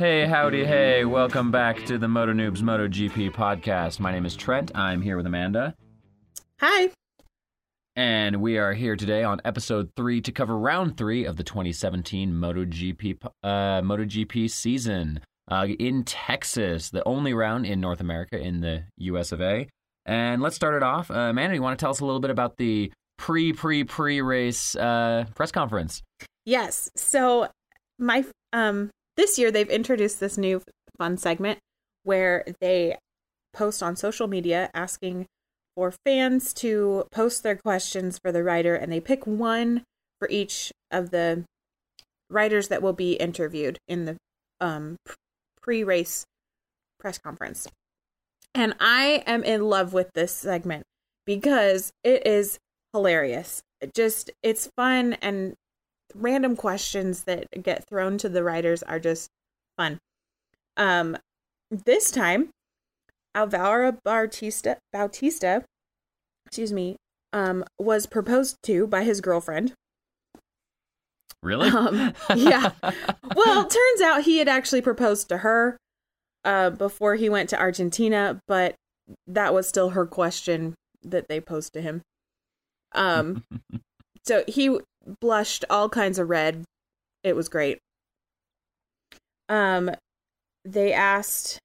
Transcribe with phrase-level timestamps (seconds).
[0.00, 4.00] Hey, howdy, hey, welcome back to the Moto Noobs MotoGP podcast.
[4.00, 4.74] My name is Trent.
[4.74, 5.74] I'm here with Amanda.
[6.58, 6.88] Hi.
[7.96, 12.32] And we are here today on episode three to cover round three of the 2017
[12.32, 18.84] MotoGP, uh, MotoGP season uh, in Texas, the only round in North America in the
[18.96, 19.68] US of A.
[20.06, 21.10] And let's start it off.
[21.10, 24.22] Uh, Amanda, you want to tell us a little bit about the pre, pre, pre
[24.22, 26.02] race uh, press conference?
[26.46, 26.90] Yes.
[26.96, 27.48] So,
[27.98, 28.24] my
[28.54, 28.88] um,
[29.20, 30.62] this year they've introduced this new
[30.96, 31.58] fun segment
[32.04, 32.96] where they
[33.52, 35.26] post on social media asking
[35.76, 39.84] for fans to post their questions for the writer and they pick one
[40.18, 41.44] for each of the
[42.30, 44.16] writers that will be interviewed in the
[44.58, 44.96] um,
[45.60, 46.24] pre-race
[46.98, 47.68] press conference.
[48.54, 50.84] And I am in love with this segment
[51.26, 52.58] because it is
[52.94, 53.60] hilarious.
[53.82, 55.52] It just it's fun and
[56.14, 59.28] random questions that get thrown to the writers are just
[59.76, 59.98] fun.
[60.76, 61.16] Um,
[61.70, 62.50] this time,
[63.34, 65.64] Alvaro Bautista, Bautista,
[66.46, 66.96] excuse me,
[67.32, 69.74] um, was proposed to by his girlfriend.
[71.42, 71.68] Really?
[71.68, 72.72] Um, yeah.
[73.34, 75.78] well, turns out he had actually proposed to her
[76.44, 78.74] uh, before he went to Argentina, but
[79.26, 82.02] that was still her question that they posed to him.
[82.92, 83.44] Um,
[84.24, 84.78] so he
[85.20, 86.64] blushed all kinds of red.
[87.24, 87.78] It was great.
[89.48, 89.90] Um,
[90.64, 91.58] they asked.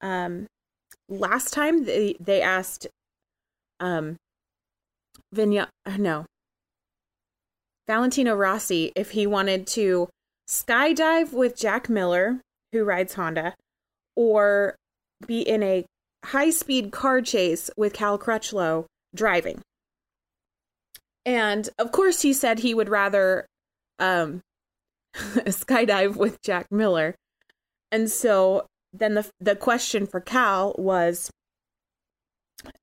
[0.00, 0.46] Um,
[1.08, 2.86] last time they they asked,
[3.80, 4.16] um,
[5.34, 6.26] Vinya no.
[7.86, 10.08] Valentino Rossi if he wanted to
[10.48, 12.40] skydive with Jack Miller,
[12.72, 13.54] who rides Honda,
[14.16, 14.74] or
[15.26, 15.84] be in a
[16.24, 19.60] high speed car chase with Cal Crutchlow driving.
[21.26, 23.46] And of course, he said he would rather
[23.98, 24.40] um,
[25.16, 27.14] skydive with Jack Miller.
[27.92, 31.30] And so then the the question for Cal was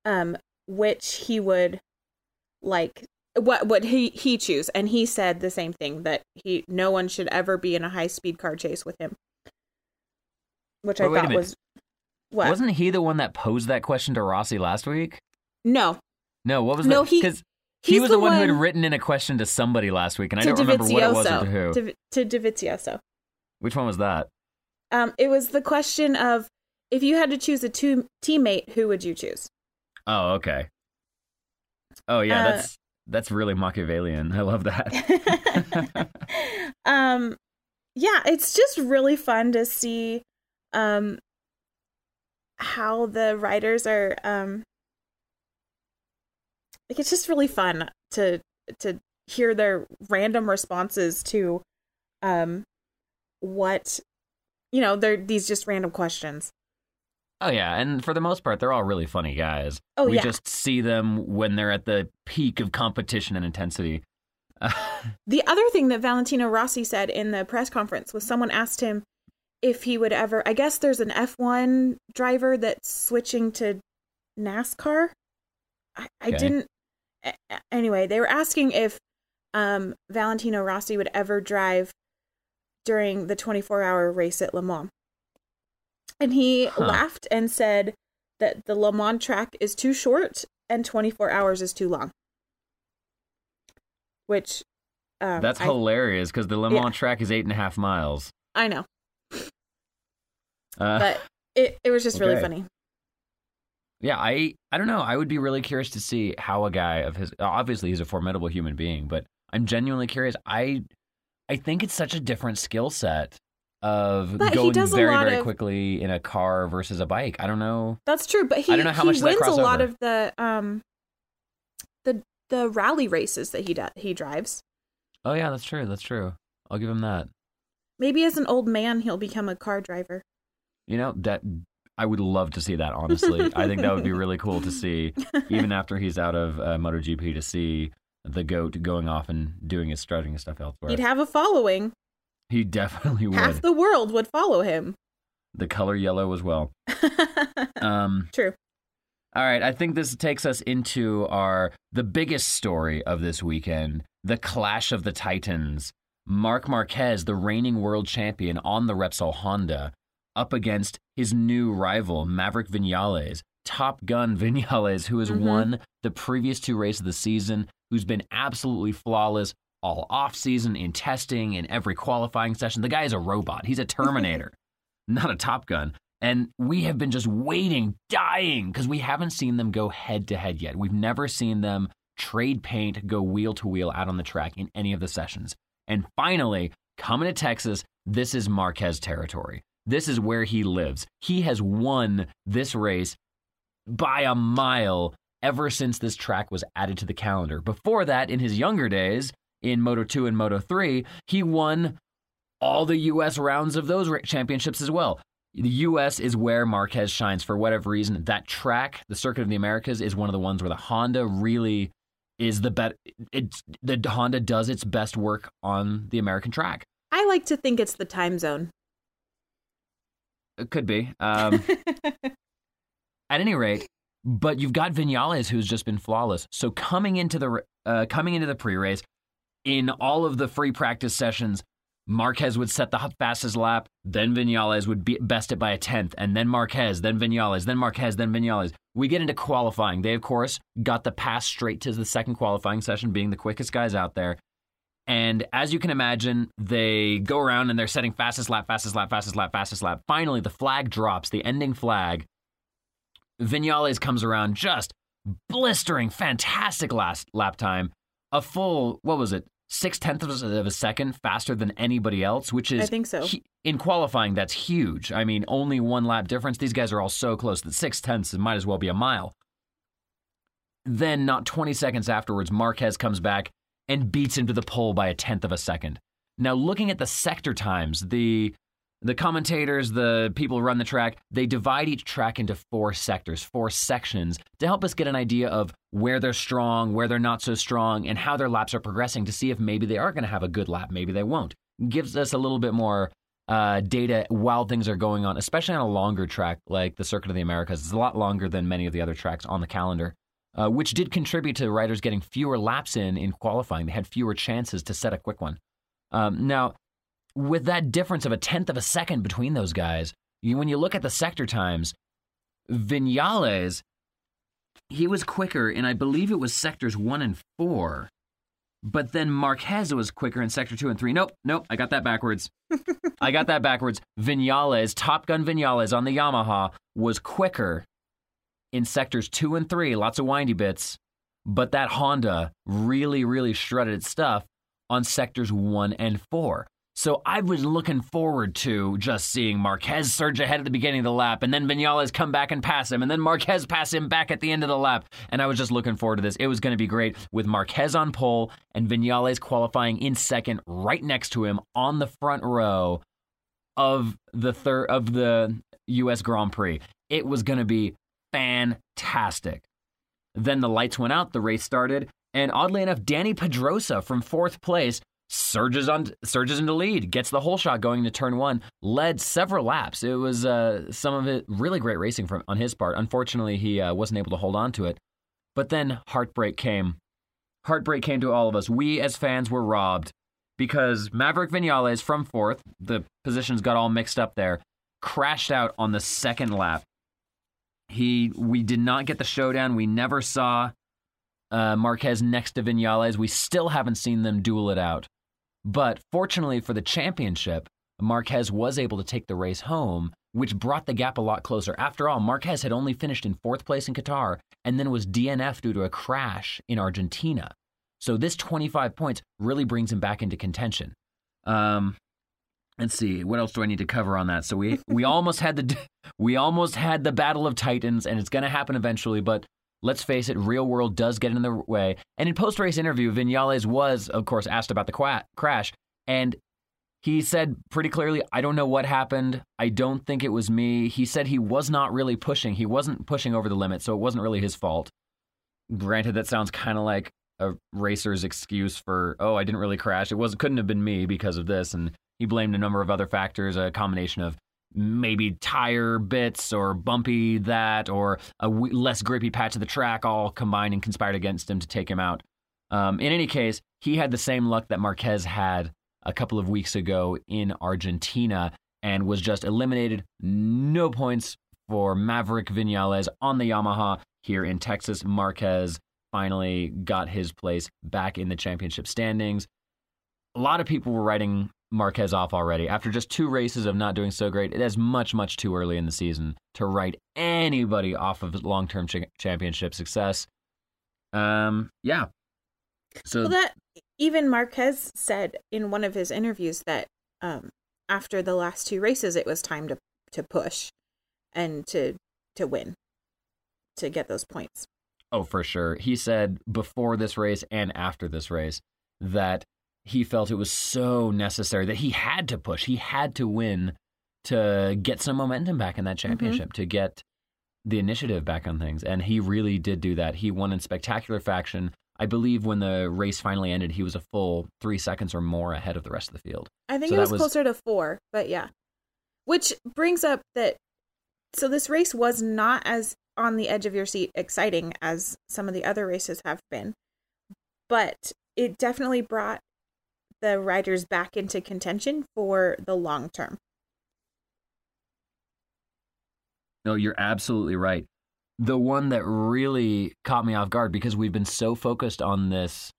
[0.06, 0.38] um,
[0.68, 1.80] which he would
[2.62, 3.06] like
[3.36, 7.08] what would he he choose and he said the same thing that he no one
[7.08, 9.16] should ever be in a high speed car chase with him
[10.84, 11.56] which a i thought was
[12.30, 15.18] what Wasn't he the one that posed that question to Rossi last week?
[15.66, 15.98] no
[16.46, 17.10] No, what was No, that?
[17.10, 17.42] he- Because
[17.84, 20.34] he was the, the one, who had written in a question to somebody last week,
[20.34, 21.74] and I don't remember what it was or to who.
[21.74, 23.00] To, to Dovizioso
[23.60, 24.28] Which one was that?
[24.92, 26.48] um it was the question of
[26.92, 29.48] if you had to choose a two, teammate who would you choose
[30.06, 30.68] Oh, okay.
[32.08, 32.76] Oh yeah, Uh, that's
[33.08, 34.32] that's really Machiavellian.
[34.32, 36.10] I love that.
[36.86, 37.36] um
[37.96, 40.22] yeah it's just really fun to see
[40.74, 41.20] um
[42.58, 44.64] how the writers are um
[46.90, 48.40] like it's just really fun to
[48.80, 51.62] to hear their random responses to
[52.22, 52.64] um
[53.40, 54.00] what
[54.72, 56.52] you know they're these just random questions
[57.44, 59.80] oh yeah, and for the most part, they're all really funny guys.
[59.98, 60.24] Oh, we yeah.
[60.24, 64.04] just see them when they're at the peak of competition and intensity.
[65.28, 69.04] The other thing that Valentino Rossi said in the press conference was someone asked him
[69.62, 70.48] if he would ever.
[70.48, 73.80] I guess there's an F1 driver that's switching to
[74.40, 75.10] NASCAR.
[75.98, 76.68] I, I didn't.
[77.72, 78.98] Anyway, they were asking if
[79.54, 81.92] um, Valentino Rossi would ever drive
[82.86, 84.90] during the 24 hour race at Le Mans.
[86.20, 86.86] And he Huh.
[86.86, 87.94] laughed and said
[88.40, 92.12] that the Le Mans track is too short and 24 hours is too long.
[94.28, 94.64] Which
[95.22, 96.82] um, that's I, hilarious because the Le Yeah.
[96.82, 98.30] Mans track is eight and a half miles.
[98.56, 98.86] I know,
[100.80, 101.22] Uh, but
[101.56, 102.66] it, it was just really funny.
[104.04, 105.00] Yeah, I I don't know.
[105.00, 108.06] I would be really curious to see how a guy of his obviously he's a
[108.06, 110.36] formidable human being, but I'm genuinely curious.
[110.46, 110.84] I
[111.48, 113.38] I think it's such a different skill set
[113.82, 117.38] of But going very very of- quickly in a car versus a bike.
[117.40, 117.98] I don't know.
[118.06, 120.34] That's true, but he I don't know how he much wins a lot of the
[120.38, 120.82] um
[122.04, 124.60] the the rally races that he does he drives.
[125.24, 125.86] Oh yeah, that's true.
[125.86, 126.34] That's true.
[126.70, 127.30] I'll give him that.
[128.00, 130.22] Maybe as an old man he'll become a car driver.
[130.88, 131.42] You know that
[131.98, 132.94] I would love to see that.
[132.94, 135.14] Honestly, I think that would be really cool to see,
[135.50, 137.92] even after he's out of uh, MotoGP, to see
[138.26, 140.90] the goat going off and doing his strutting and stuff elsewhere.
[140.90, 141.92] He'd have a following.
[142.50, 143.38] he definitely would.
[143.38, 144.96] Half the world would follow him.
[145.54, 146.72] the color yellow as well.
[147.82, 148.54] Um, True.
[149.36, 154.04] all right, I think this takes us into our the biggest story of this weekend:
[154.24, 155.92] the clash of the titans.
[156.26, 159.92] Marc Marquez, the reigning world champion on the Repsol Honda,
[160.36, 165.40] up against his new rival Maverick Vinales, Top Gun Vinales, who has Mhm.
[165.40, 170.76] won the previous two races of the season, who's been absolutely flawless all off season
[170.76, 172.82] in testing in every qualifying session.
[172.82, 173.66] The guy is a robot.
[173.66, 174.54] He's a Terminator,
[175.08, 175.94] not a Top Gun.
[176.22, 180.38] And we have been just waiting, dying, because we haven't seen them go head to
[180.38, 180.78] head yet.
[180.78, 184.70] We've never seen them trade paint, go wheel to wheel out on the track in
[184.74, 185.54] any of the sessions.
[185.88, 189.64] And finally, coming to Texas, this is Marquez territory.
[189.86, 191.06] This is where he lives.
[191.22, 193.16] He has won this race
[193.88, 197.60] by a mile ever since this track was added to the calendar.
[197.60, 201.98] Before that, in his younger days, in Moto 2 and Moto 3, he won
[202.62, 205.20] all the US rounds of those championships as well.
[205.54, 208.24] The US is where Marquez shines for whatever reason.
[208.24, 211.26] That track, the Circuit of the Americas, is one of the ones where the Honda
[211.26, 211.92] really
[212.40, 212.96] is the best.
[213.32, 216.84] It's the Honda does its best work on the American track.
[217.12, 218.72] I like to think it's the time zone.
[220.58, 221.14] It could be.
[221.20, 221.64] Um,
[223.30, 223.88] at any rate,
[224.24, 226.48] but you've got Vinales who's just been flawless.
[226.52, 229.02] So coming into the uh, coming into the pre-race,
[229.66, 231.64] in all of the free practice sessions,
[232.06, 236.14] Marquez would set the fastest lap, then Vinales would be best it by a tenth,
[236.18, 238.74] and then Marquez, then Vinales, then Marquez, then Vinales.
[238.94, 240.02] We get into qualifying.
[240.02, 243.72] They, of course, got the pass straight to the second qualifying session, being the quickest
[243.72, 244.38] guys out there.
[245.06, 249.10] And as you can imagine, they go around and they're setting fastest lap, fastest lap,
[249.10, 250.02] fastest lap, fastest lap.
[250.08, 252.26] Finally, the flag drops, the ending flag.
[253.42, 254.94] Vinales comes around just
[255.50, 257.92] blistering, fantastic last lap time.
[258.32, 262.72] A full, what was it, six tenths of a second faster than anybody else, which
[262.72, 263.28] is I think so.
[263.64, 265.12] in qualifying, that's huge.
[265.12, 266.58] I mean, only one lap difference.
[266.58, 269.36] These guys are all so close that six tenths might as well be a mile.
[270.86, 273.52] Then, not 20 seconds afterwards, Marquez comes back
[273.94, 276.00] and beats him to the pole by a tenth of a second.
[276.38, 278.54] Now, looking at the sector times, the
[279.06, 283.44] the commentators, the people who run the track, they divide each track into four sectors,
[283.44, 287.42] four sections to help us get an idea of where they're strong, where they're not
[287.42, 290.24] so strong, and how their laps are progressing to see if maybe they are going
[290.24, 291.54] to have a good lap, maybe they won't.
[291.90, 293.12] Gives us a little bit more
[293.50, 297.30] uh, data while things are going on, especially on a longer track like the Circuit
[297.30, 297.82] of the Americas.
[297.82, 300.16] It's a lot longer than many of the other tracks on the calendar.
[300.56, 303.88] Uh, which did contribute to the riders getting fewer laps in in qualifying.
[303.88, 305.58] They had fewer chances to set a quick one.
[306.12, 306.76] Um, now,
[307.36, 310.14] with that difference of a tenth of a second between those guys,
[310.44, 311.94] you, when you look at the sector times,
[312.70, 313.82] Vinales,
[314.90, 318.10] he was quicker in, I believe it was sectors one and four.
[318.84, 321.14] But then Marquez was quicker in sector two and three.
[321.14, 322.50] Nope, nope, I got that backwards.
[323.22, 324.02] I got that backwards.
[324.20, 327.86] Vinales, Top Gun Vinales on the Yamaha, was quicker
[328.74, 330.98] in sectors two and three, lots of windy bits.
[331.46, 334.46] But that Honda really, really shredded its stuff
[334.90, 336.68] on sectors one and four.
[336.96, 341.06] So I was looking forward to just seeing Marquez surge ahead at the beginning of
[341.06, 344.10] the lap, and then Vinales come back and pass him, and then Marquez pass him
[344.10, 345.06] back at the end of the lap.
[345.30, 346.36] And I was just looking forward to this.
[346.36, 350.62] It was going to be great with Marquez on pole and Vinales qualifying in second,
[350.68, 353.02] right next to him on the front row
[353.76, 356.22] of the third of the U.S.
[356.22, 356.80] Grand Prix.
[357.10, 357.96] It was going to be
[358.34, 359.62] fantastic.
[360.36, 364.62] Then the lights went out, the race started, and oddly enough, Dani Pedrosa from fourth
[364.62, 365.00] place
[365.30, 369.66] surges on surges into lead, gets the whole shot going to turn one, led several
[369.66, 370.04] laps.
[370.04, 372.98] It was uh, some of it really great racing from on his part.
[372.98, 374.98] Unfortunately, he uh, wasn't able to hold on to it.
[375.56, 376.98] But then heartbreak came.
[377.66, 378.70] Heartbreak came to all of us.
[378.70, 380.12] We as fans were robbed
[380.58, 384.60] because Maverick Vinales from fourth, the positions got all mixed up there,
[385.02, 386.84] crashed out on the second lap.
[387.94, 389.76] He, we did not get the showdown.
[389.76, 390.72] We never saw
[391.52, 393.18] uh, Marquez next to Vinales.
[393.18, 395.08] We still haven't seen them duel it out.
[395.64, 397.70] But fortunately for the championship,
[398.02, 401.76] Marquez was able to take the race home, which brought the gap a lot closer.
[401.78, 405.62] After all, Marquez had only finished in fourth place in Qatar and then was DNF
[405.62, 407.52] due to a crash in Argentina.
[408.00, 410.94] So this 25 points really brings him back into contention.
[411.46, 411.96] Um,
[412.80, 414.46] let's see, what else do I need to cover on that?
[414.46, 415.78] So we we almost had the
[416.18, 419.22] we almost had the battle of titans, and it's going to happen eventually.
[419.22, 419.46] But
[419.82, 421.98] let's face it, real world does get in the way.
[422.18, 425.74] And in post race interview, Vinales was, of course, asked about the qu- crash,
[426.08, 426.36] and
[427.04, 429.44] he said pretty clearly, I don't know what happened.
[429.60, 430.88] I don't think it was me.
[430.88, 432.54] He said he was not really pushing.
[432.54, 434.90] He wasn't pushing over the limit, so it wasn't really his fault.
[435.78, 440.12] Granted, that sounds kind of like a racer's excuse for, oh, I didn't really crash.
[440.12, 442.90] It was couldn't have been me because of this, and he blamed a number of
[442.90, 444.38] other factors, a combination of
[444.76, 450.06] maybe tire bits or bumpy that or a w- less grippy patch of the track
[450.06, 452.24] all combined and conspired against him to take him out.
[452.72, 455.72] Um, in any case, he had the same luck that Marquez had
[456.04, 460.04] a couple of weeks ago in Argentina and was just eliminated.
[460.20, 461.38] No points
[461.70, 465.04] for Maverick Vinales on the Yamaha here in Texas.
[465.06, 465.80] Marquez
[466.14, 469.48] finally got his place back in the championship standings.
[470.36, 473.96] a lot of people were writing Marquez off already after just two races of not
[473.96, 474.54] doing so great.
[474.54, 478.68] It is much, much too early in the season to write anybody off of long
[478.68, 480.28] term ch- championship success.
[481.14, 482.06] Um, yeah.
[483.06, 483.54] So Well, that
[483.98, 486.88] even Marquez said in one of his interviews that
[487.22, 487.50] um,
[487.90, 489.78] after the last two races, it was time to
[490.12, 490.70] to push
[491.34, 491.96] and to
[492.36, 492.76] to win
[493.78, 494.68] to get those points.
[495.14, 495.76] Oh, for sure.
[495.76, 498.62] He said before this race and after this race
[499.00, 499.46] that
[499.86, 503.74] he felt it was so necessary that he had to push, he had to win
[504.26, 506.08] to get some momentum back in that mm-hmm.
[506.10, 507.04] championship, to get
[507.64, 508.84] the initiative back on things.
[508.84, 510.16] And he really did do that.
[510.16, 511.76] He won in spectacular fashion.
[512.00, 515.54] I believe when the race finally ended, he was a full three seconds or more
[515.54, 516.50] ahead of the rest of the field.
[516.68, 518.48] I think So it was, was- closer to four, but yeah.
[519.26, 520.58] Which brings up that
[521.36, 525.48] so this race was not as on the edge of your seat exciting as some
[525.48, 526.74] of the other races have been,
[527.70, 529.40] but it definitely brought
[530.22, 533.38] the riders back into contention for the long term.
[536.66, 537.86] No, you're absolutely right.
[538.40, 542.72] The one that really caught me off guard because we've been so focused on this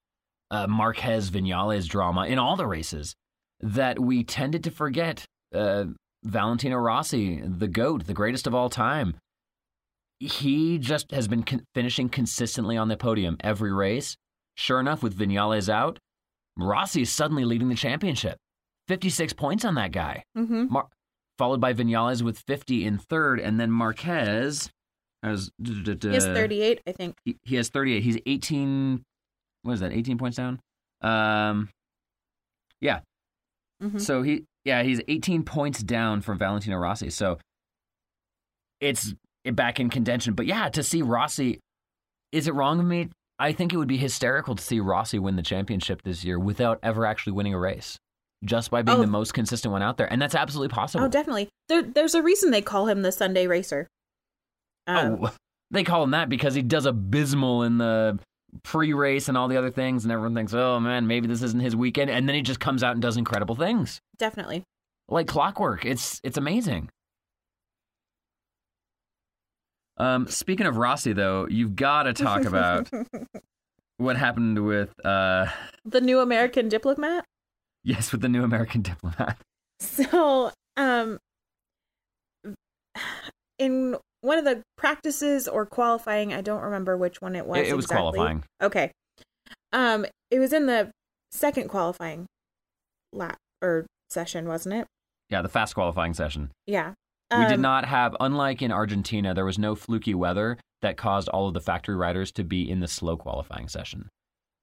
[0.51, 3.15] uh, Marquez Vinales drama in all the races
[3.61, 5.85] that we tended to forget uh,
[6.23, 9.15] Valentino Rossi, the GOAT, the greatest of all time.
[10.25, 14.15] He just has been con- finishing consistently on the podium every race.
[14.55, 15.99] Sure enough, with Vinales out,
[16.57, 18.37] Rossi is suddenly leading the championship.
[18.87, 20.71] 56 points on that guy Mm-hmm.
[20.71, 20.87] Mar-
[21.37, 24.69] followed by Vinales with 50 in third, and then Marquez
[25.23, 25.73] has He
[26.13, 27.15] has 38, I think.
[27.25, 28.03] He, he has 38.
[28.03, 29.03] He's 18.
[29.63, 29.91] What is that?
[29.91, 30.59] 18 points down.
[31.01, 31.69] Um,
[32.79, 32.99] yeah.
[33.83, 33.99] Mhm.
[33.99, 37.09] So he, yeah, he's 18 points down from Valentino Rossi.
[37.09, 37.37] So
[38.79, 39.13] it's
[39.53, 40.33] back in contention.
[40.33, 41.59] But yeah, to see Rossi,
[42.31, 43.09] is it wrong of me?
[43.37, 46.79] I think it would be hysterical to see Rossi win the championship this year without
[46.81, 47.97] ever actually winning a race,
[48.45, 49.01] just by being Oh.
[49.01, 51.03] the most consistent one out there, and that's absolutely possible.
[51.05, 51.49] Oh, definitely.
[51.67, 53.87] There, there's a reason they call him the Sunday racer.
[54.87, 55.31] Um, oh,
[55.71, 58.19] they call him that because he does abysmal in the
[58.63, 61.75] pre-race and all the other things, and everyone thinks, "Oh man, maybe this isn't his
[61.75, 64.63] weekend," and then he just comes out and does incredible things definitely.
[65.09, 65.83] like clockwork.
[65.85, 66.89] It's it's amazing.
[69.97, 72.89] Um, speaking of Rossi, though, you've got to talk about
[73.97, 75.47] what happened with uh,
[75.85, 77.25] the new American diplomat.
[77.83, 79.37] yes, with the new American diplomat.
[79.81, 81.19] So, um,
[83.59, 87.59] in one of the practices or qualifying, I don't remember which one it was.
[87.59, 88.01] It, it was exactly.
[88.13, 88.43] qualifying.
[88.61, 88.91] Okay.
[89.73, 90.91] Um, it was in the
[91.31, 92.25] second qualifying
[93.11, 94.87] lap or session, wasn't it?
[95.29, 96.51] Yeah, the fast qualifying session.
[96.65, 96.93] Yeah.
[97.31, 101.27] We did Um, not have, unlike in Argentina, there was no fluky weather that caused
[101.29, 104.09] all of the factory riders to be in the slow qualifying session.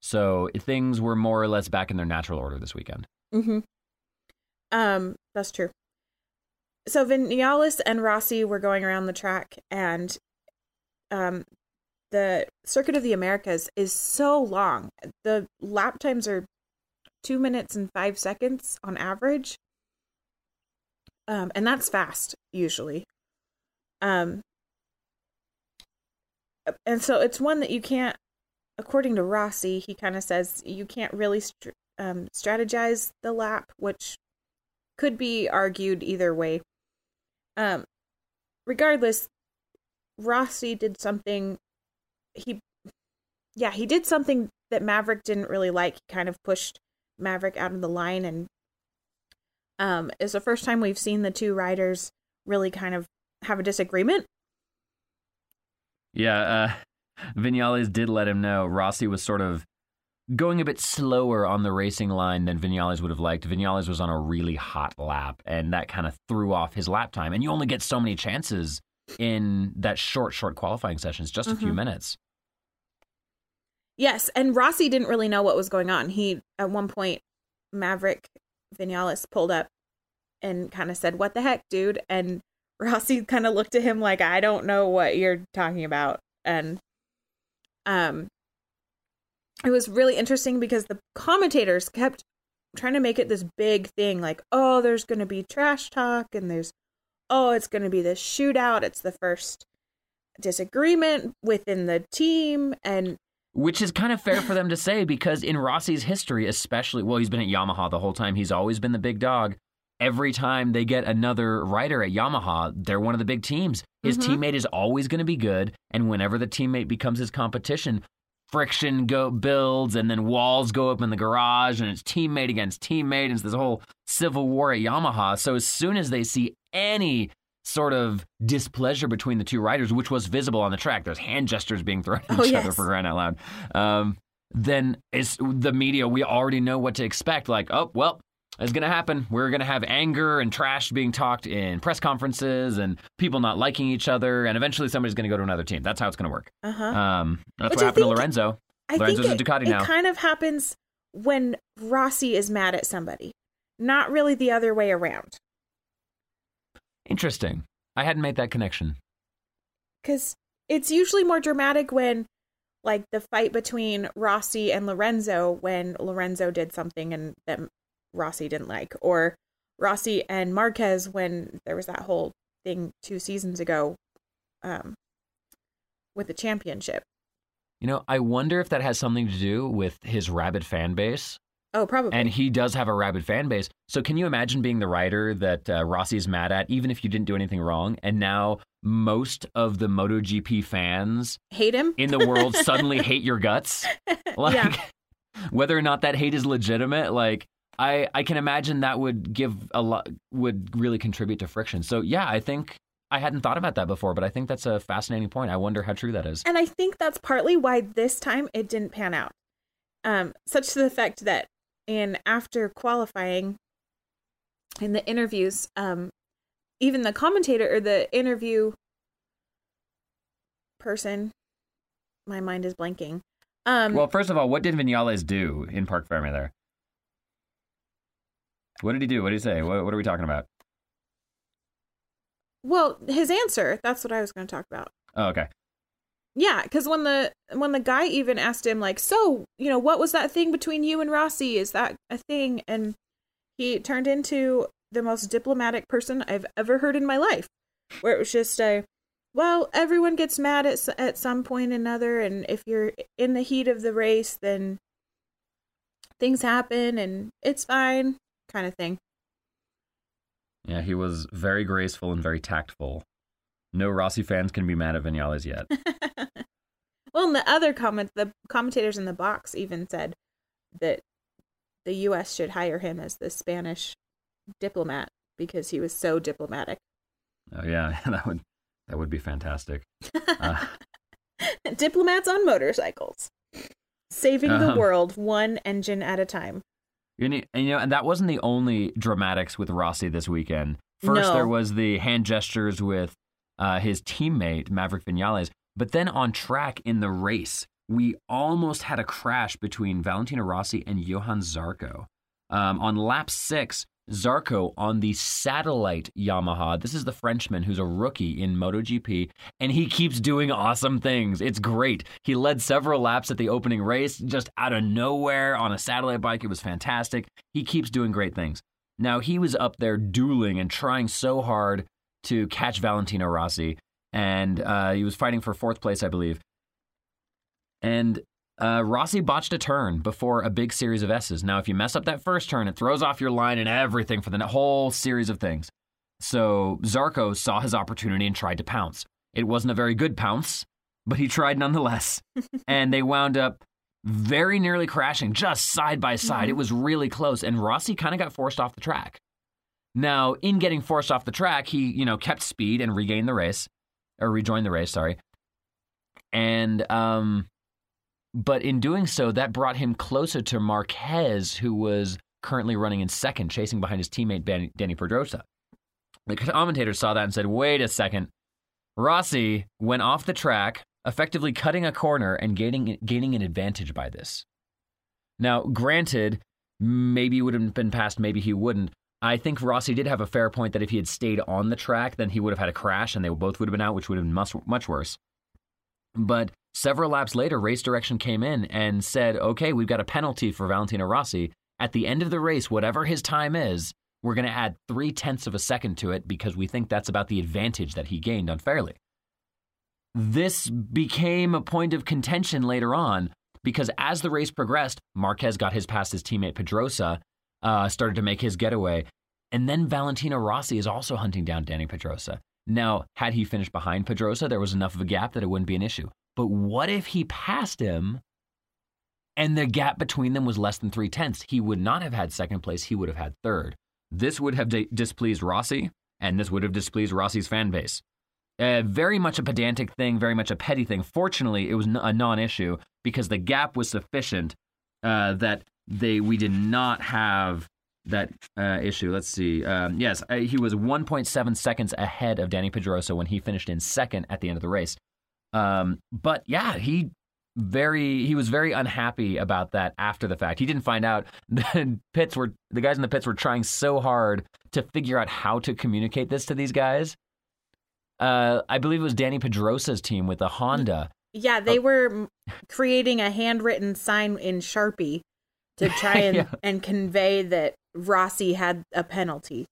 [0.00, 3.06] So things were more or less back in their natural order this weekend.
[3.34, 3.60] Mm-hmm.
[4.70, 5.70] Um, that's true.
[6.88, 10.16] So Vinales and Rossi were going around the track, and
[11.10, 11.44] um,
[12.10, 14.88] the Circuit of the Americas is so long.
[15.24, 16.44] The lap times are
[17.22, 19.56] two minutes and five seconds on average,
[21.28, 23.04] um, and that's fast usually.
[24.00, 24.42] Um,
[26.86, 28.16] and so it's one that you can't.
[28.78, 31.42] According to Rossi, he kind of says you can't really
[31.98, 34.16] um, strategize the lap, which
[34.96, 36.62] could be argued either way.
[37.56, 37.84] Um,
[38.66, 39.28] regardless,
[40.18, 41.58] Rossi did something.
[42.34, 42.60] He,
[43.54, 45.94] yeah, he did something that Maverick didn't really like.
[45.94, 46.78] He kind of pushed
[47.18, 48.46] Maverick out of the line, and
[49.78, 52.10] um, it's the first time we've seen the two riders
[52.46, 53.06] really kind of
[53.42, 54.26] have a disagreement.
[56.14, 56.72] Yeah, uh,
[57.36, 59.64] Vinales did let him know Rossi was sort of
[60.36, 63.48] going a bit slower on the racing line than Vinales would have liked.
[63.48, 67.12] Vinales was on a really hot lap, and that kind of threw off his lap
[67.12, 67.32] time.
[67.32, 68.80] And you only get so many chances
[69.18, 71.76] in that short, short qualifying sessions, just a few Mhm.
[71.76, 72.16] minutes.
[73.96, 76.08] Yes, and Rossi didn't really know what was going on.
[76.10, 77.20] He at one point
[77.72, 78.28] Maverick
[78.74, 79.68] Vinales pulled up
[80.42, 82.40] and kind of said, "What the heck, dude?" And
[82.80, 86.78] Rossi kind of looked at him like, "I don't know what you're talking about." And
[87.86, 88.28] um
[89.64, 92.22] it was really interesting because the commentators kept
[92.76, 96.34] trying to make it this big thing like, "Oh, there's going to be trash talk
[96.34, 96.72] and there's
[97.30, 98.82] oh, it's going to be this shootout.
[98.82, 99.64] It's the first
[100.40, 103.16] disagreement within the team and
[103.54, 107.18] Which is kind of fair for them to say because in Rossi's history, especially, well,
[107.18, 108.34] he's been at Yamaha the whole time.
[108.34, 109.56] He's always been the big dog.
[110.00, 113.84] Every time they get another rider at Yamaha, they're one of the big teams.
[114.02, 114.22] His Mhm.
[114.38, 115.74] teammate is always going to be good.
[115.90, 118.02] And whenever the teammate becomes his competition,
[118.50, 122.82] friction go builds and then walls go up in the garage and it's teammate against
[122.82, 125.38] teammate and it's this whole civil war at Yamaha.
[125.38, 127.30] So as soon as they see any
[127.64, 131.48] sort of displeasure between the two riders, which was visible on the track, there's hand
[131.48, 132.64] gestures being thrown at Oh, each yes.
[132.64, 133.36] other for crying out loud.
[133.74, 134.16] Um,
[134.52, 136.06] then it's the media.
[136.08, 137.48] We already know what to expect.
[137.48, 138.20] Like, oh well,
[138.58, 139.26] it's going to happen.
[139.30, 143.56] We're going to have anger and trash being talked in press conferences and people not
[143.56, 144.44] liking each other.
[144.44, 145.82] And eventually somebody's going to go to another team.
[145.82, 146.50] That's how it's going to work.
[146.62, 146.84] Uh huh.
[146.84, 148.58] Um, that's Which what I happened to Lorenzo.
[148.90, 149.84] I Lorenzo's think a it, Ducati it now.
[149.84, 150.76] kind of happens
[151.12, 153.32] when Rossi is mad at somebody,
[153.78, 155.38] not really the other way around.
[157.08, 157.64] Interesting.
[157.96, 158.96] I hadn't made that connection.
[160.02, 160.34] Because
[160.68, 162.26] it's usually more dramatic when,
[162.84, 167.60] like, the fight between Rossi and Lorenzo when Lorenzo did something and that
[168.14, 169.34] Rossi didn't like, or
[169.78, 172.32] Rossi and Marquez when there was that whole
[172.64, 173.96] thing two seasons ago
[174.62, 174.94] um,
[176.14, 177.02] with the championship.
[177.80, 181.36] You know, I wonder if that has something to do with his rabid fan base.
[181.74, 182.12] Oh, probably.
[182.12, 183.68] And he does have a rabid fan base.
[183.88, 187.08] So can you imagine being the rider that uh, Rossi's mad at, even if you
[187.10, 187.96] didn't do anything wrong?
[188.02, 191.94] And now most of the MotoGP fans Hate him?
[191.96, 193.86] in the world suddenly hate your guts.
[194.36, 194.76] Like, Yeah.
[195.50, 197.46] whether or not that hate is legitimate, like
[197.78, 201.82] I, I can imagine that would give a lot, would really contribute to friction.
[201.82, 202.76] So yeah, I think
[203.10, 205.50] I hadn't thought about that before, but I think that's a fascinating point.
[205.50, 206.42] I wonder how true that is.
[206.44, 209.32] And I think that's partly why this time it didn't pan out.
[210.04, 211.46] Um, such to the effect that
[211.86, 213.56] in after qualifying,
[214.80, 216.10] in the interviews, um,
[216.80, 218.72] even the commentator or the interview
[220.80, 221.30] person,
[222.26, 223.20] my mind is blanking.
[223.66, 226.50] Um, Well, first of all, what did Vinales do in Parc Fermé there?
[228.80, 229.22] What did he do?
[229.22, 229.62] What did he say?
[229.62, 230.46] What, what are we talking about?
[232.64, 233.80] well, his answer.
[233.82, 234.88] That's what I was going to talk about.
[235.16, 235.48] Oh, okay.
[236.34, 239.98] Yeah, because when the when the guy even asked him like, so you know, what
[239.98, 241.58] was that thing between you and Rossi?
[241.58, 242.62] Is that a thing?
[242.66, 242.94] And
[243.58, 247.48] he turned into the most diplomatic person I've ever heard in my life,
[248.00, 248.84] where it was just a,
[249.34, 253.42] well, everyone gets mad at at some point or another, and if you're in the
[253.42, 254.78] heat of the race, then
[256.18, 258.16] things happen, and it's fine,
[258.48, 258.96] kind of thing.
[260.64, 263.02] Yeah, he was very graceful and very tactful.
[263.72, 265.66] No Rossi fans can be mad at Vinales yet.
[267.14, 270.14] well, and the other comment, the commentators in the box even said
[270.80, 271.00] that
[271.84, 272.34] the U.S.
[272.34, 273.94] should hire him as the Spanish
[274.60, 276.78] diplomat because he was so diplomatic.
[277.56, 278.40] oh yeah, that would
[278.88, 279.82] that would be fantastic.
[280.40, 280.56] Uh,
[281.76, 283.28] Diplomats on motorcycles,
[284.10, 286.60] saving the Um, world one engine at a time.
[287.18, 290.78] You know, and, you know, and that wasn't the only dramatics with Rossi this weekend.
[291.00, 291.34] First, No.
[291.34, 293.12] there was the hand gestures with
[293.58, 298.98] uh, his teammate Maverick Vinales, but then on track in the race, we almost had
[298.98, 302.06] a crash between Valentino Rossi and Johann Zarco.
[302.50, 306.80] Um, on lap six, Zarco on the satellite Yamaha.
[306.80, 309.30] This is the Frenchman who's a rookie in MotoGP,
[309.60, 311.40] and he keeps doing awesome things.
[311.40, 312.04] It's great.
[312.24, 316.20] He led several laps at the opening race just out of nowhere on a satellite
[316.20, 316.44] bike.
[316.44, 317.26] It was fantastic.
[317.54, 318.60] He keeps doing great things.
[318.98, 321.86] Now, he was up there dueling and trying so hard
[322.24, 323.78] to catch Valentino Rossi,
[324.12, 326.40] and uh, he was fighting for fourth place, I believe.
[327.80, 328.20] And
[328.60, 331.42] uh, Rossi botched a turn before a big series of S's.
[331.42, 334.20] Now, if you mess up that first turn, it throws off your line and everything
[334.20, 335.68] for the whole series of things.
[336.20, 339.04] So Zarco saw his opportunity and tried to pounce.
[339.34, 340.64] It wasn't a very good pounce,
[341.06, 342.22] but he tried nonetheless.
[342.68, 343.64] and they wound up
[344.04, 346.48] very nearly crashing, just side by side.
[346.48, 349.18] It was really close, and Rossi kind of got forced off the track.
[349.94, 353.34] Now, in getting forced off the track, he, you know, kept speed and regained the
[353.34, 353.68] race,
[354.22, 355.18] or rejoin the race, sorry.
[356.32, 357.46] And um,
[358.32, 363.08] but in doing so, that brought him closer to Marquez, who was currently running in
[363.08, 365.44] second, chasing behind his teammate Dani Pedrosa.
[366.26, 368.28] The commentator saw that and said, "Wait a second,
[368.96, 374.08] Rossi went off the track, effectively cutting a corner and gaining gaining an advantage by
[374.08, 374.44] this."
[375.38, 376.40] Now, granted,
[376.78, 378.92] maybe he would have been passed, maybe he wouldn't.
[379.24, 381.76] I think Rossi did have a fair point that if he had stayed on the
[381.76, 383.94] track, then he would have had a crash and they both would have been out,
[383.94, 385.16] which would have been much, much worse.
[386.16, 390.50] But several laps later, race direction came in and said, okay, we've got a penalty
[390.50, 391.52] for Valentino Rossi.
[391.78, 393.92] At the end of the race, whatever his time is,
[394.24, 397.08] we're going to add three tenths of a second to it because we think that's
[397.08, 398.94] about the advantage that he gained unfairly.
[400.14, 403.30] This became a point of contention later on
[403.62, 407.20] because as the race progressed, Marquez got his past his teammate Pedrosa,
[407.62, 409.04] uh, started to make his getaway.
[409.50, 412.40] And then Valentino Rossi is also hunting down Dani Pedrosa.
[412.66, 415.66] Now, had he finished behind Pedrosa, there was enough of a gap that it wouldn't
[415.66, 416.08] be an issue.
[416.36, 418.20] But what if he passed him
[419.36, 421.44] and the gap between them was less than three tenths.
[421.48, 422.84] He would not have had second place.
[422.84, 423.76] He would have had third.
[424.10, 428.02] This would have di- displeased Rossi, and this would have displeased Rossi's fan base.
[428.58, 431.02] Uh, very much a pedantic thing, very much a petty thing.
[431.02, 434.54] Fortunately, it was n- a non-issue because the gap was sufficient
[435.02, 437.68] uh, that they we did not have
[438.06, 439.12] that uh, issue.
[439.12, 439.64] Let's see.
[439.64, 443.80] Um, yes, uh, he was 1.7 seconds ahead of Dani Pedrosa when he finished in
[443.80, 444.96] second at the end of the race.
[445.52, 447.10] Um, but yeah, he
[447.56, 450.58] very he was very unhappy about that after the fact.
[450.58, 454.00] He didn't find out the pits were the guys in the pits were trying so
[454.00, 457.16] hard to figure out how to communicate this to these guys.
[458.18, 461.10] Uh, I believe it was Dani Pedrosa's team with the Honda.
[461.32, 462.28] Yeah, they were
[462.68, 465.22] creating a handwritten sign in Sharpie
[465.78, 466.46] to try and, Yeah.
[466.62, 469.66] and convey that Rossi had a penalty.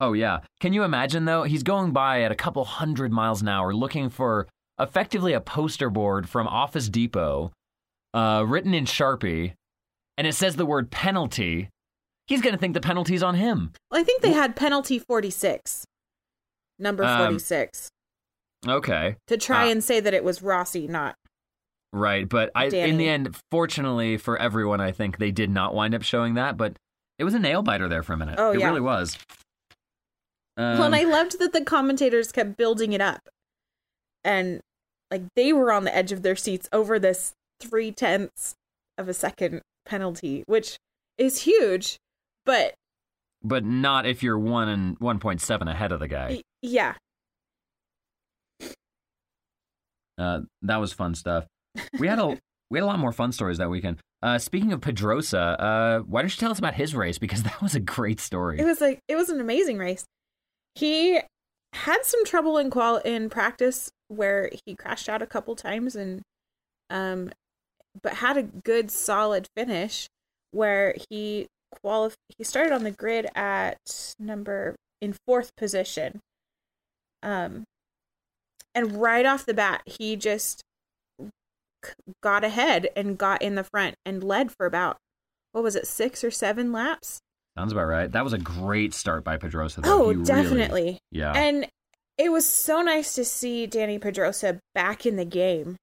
[0.00, 0.40] Oh yeah.
[0.60, 1.42] Can you imagine though?
[1.42, 4.46] He's going by at a couple hundred miles an hour looking for
[4.78, 7.52] effectively a poster board from Office Depot,
[8.14, 9.52] uh, written in Sharpie,
[10.16, 11.68] and it says the word penalty.
[12.26, 13.72] He's gonna think the penalty's on him.
[13.90, 15.84] Well, I think they had penalty 46,
[16.78, 17.90] number Um, 46,
[18.66, 19.16] Okay.
[19.26, 21.14] to try uh, and say that it was Rossi, not.
[21.92, 25.94] Right, but I, in the end, fortunately for everyone, I think they did not wind
[25.94, 26.56] up showing that.
[26.56, 26.76] But
[27.18, 28.36] it was a nail biter there for a minute.
[28.38, 28.68] Oh, it yeah.
[28.68, 29.18] really was.
[30.56, 33.28] Um, well, and I loved that the commentators kept building it up.
[34.22, 34.60] And
[35.10, 38.54] like they were on the edge of their seats over this three tenths
[38.96, 40.76] of a second penalty, which
[41.18, 41.96] is huge.
[42.46, 42.74] But
[43.42, 46.28] but not if you're one and one point seven ahead of the guy.
[46.28, 46.94] y- yeah,
[50.18, 51.46] Uh, that was fun stuff.
[51.98, 52.38] We had a
[52.70, 53.98] we had a lot more fun stories that weekend.
[54.22, 57.60] Uh, speaking of Pedrosa, uh, why don't you tell us about his race because that
[57.62, 58.58] was a great story.
[58.58, 60.04] it was like it was an amazing race.
[60.74, 61.20] He
[61.72, 66.20] had some trouble in qual in practice where he crashed out a couple times and
[66.90, 67.30] um
[68.02, 70.08] but had a good solid finish
[70.50, 71.46] where he
[71.84, 73.78] qualif- he started on the grid at
[74.18, 76.18] number in fourth position
[77.22, 77.62] um
[78.74, 80.62] and right off the bat he just
[82.22, 84.96] got ahead and got in the front and led for about
[85.52, 87.20] what was it 6 or 7 laps
[87.58, 88.10] Sounds about right.
[88.10, 89.80] That was a great start by Pedrosa.
[89.80, 89.90] Though.
[90.06, 91.32] oh He really- definitely yeah.
[91.32, 91.66] and
[92.16, 95.76] it was so nice to see Dani Pedrosa back in the game.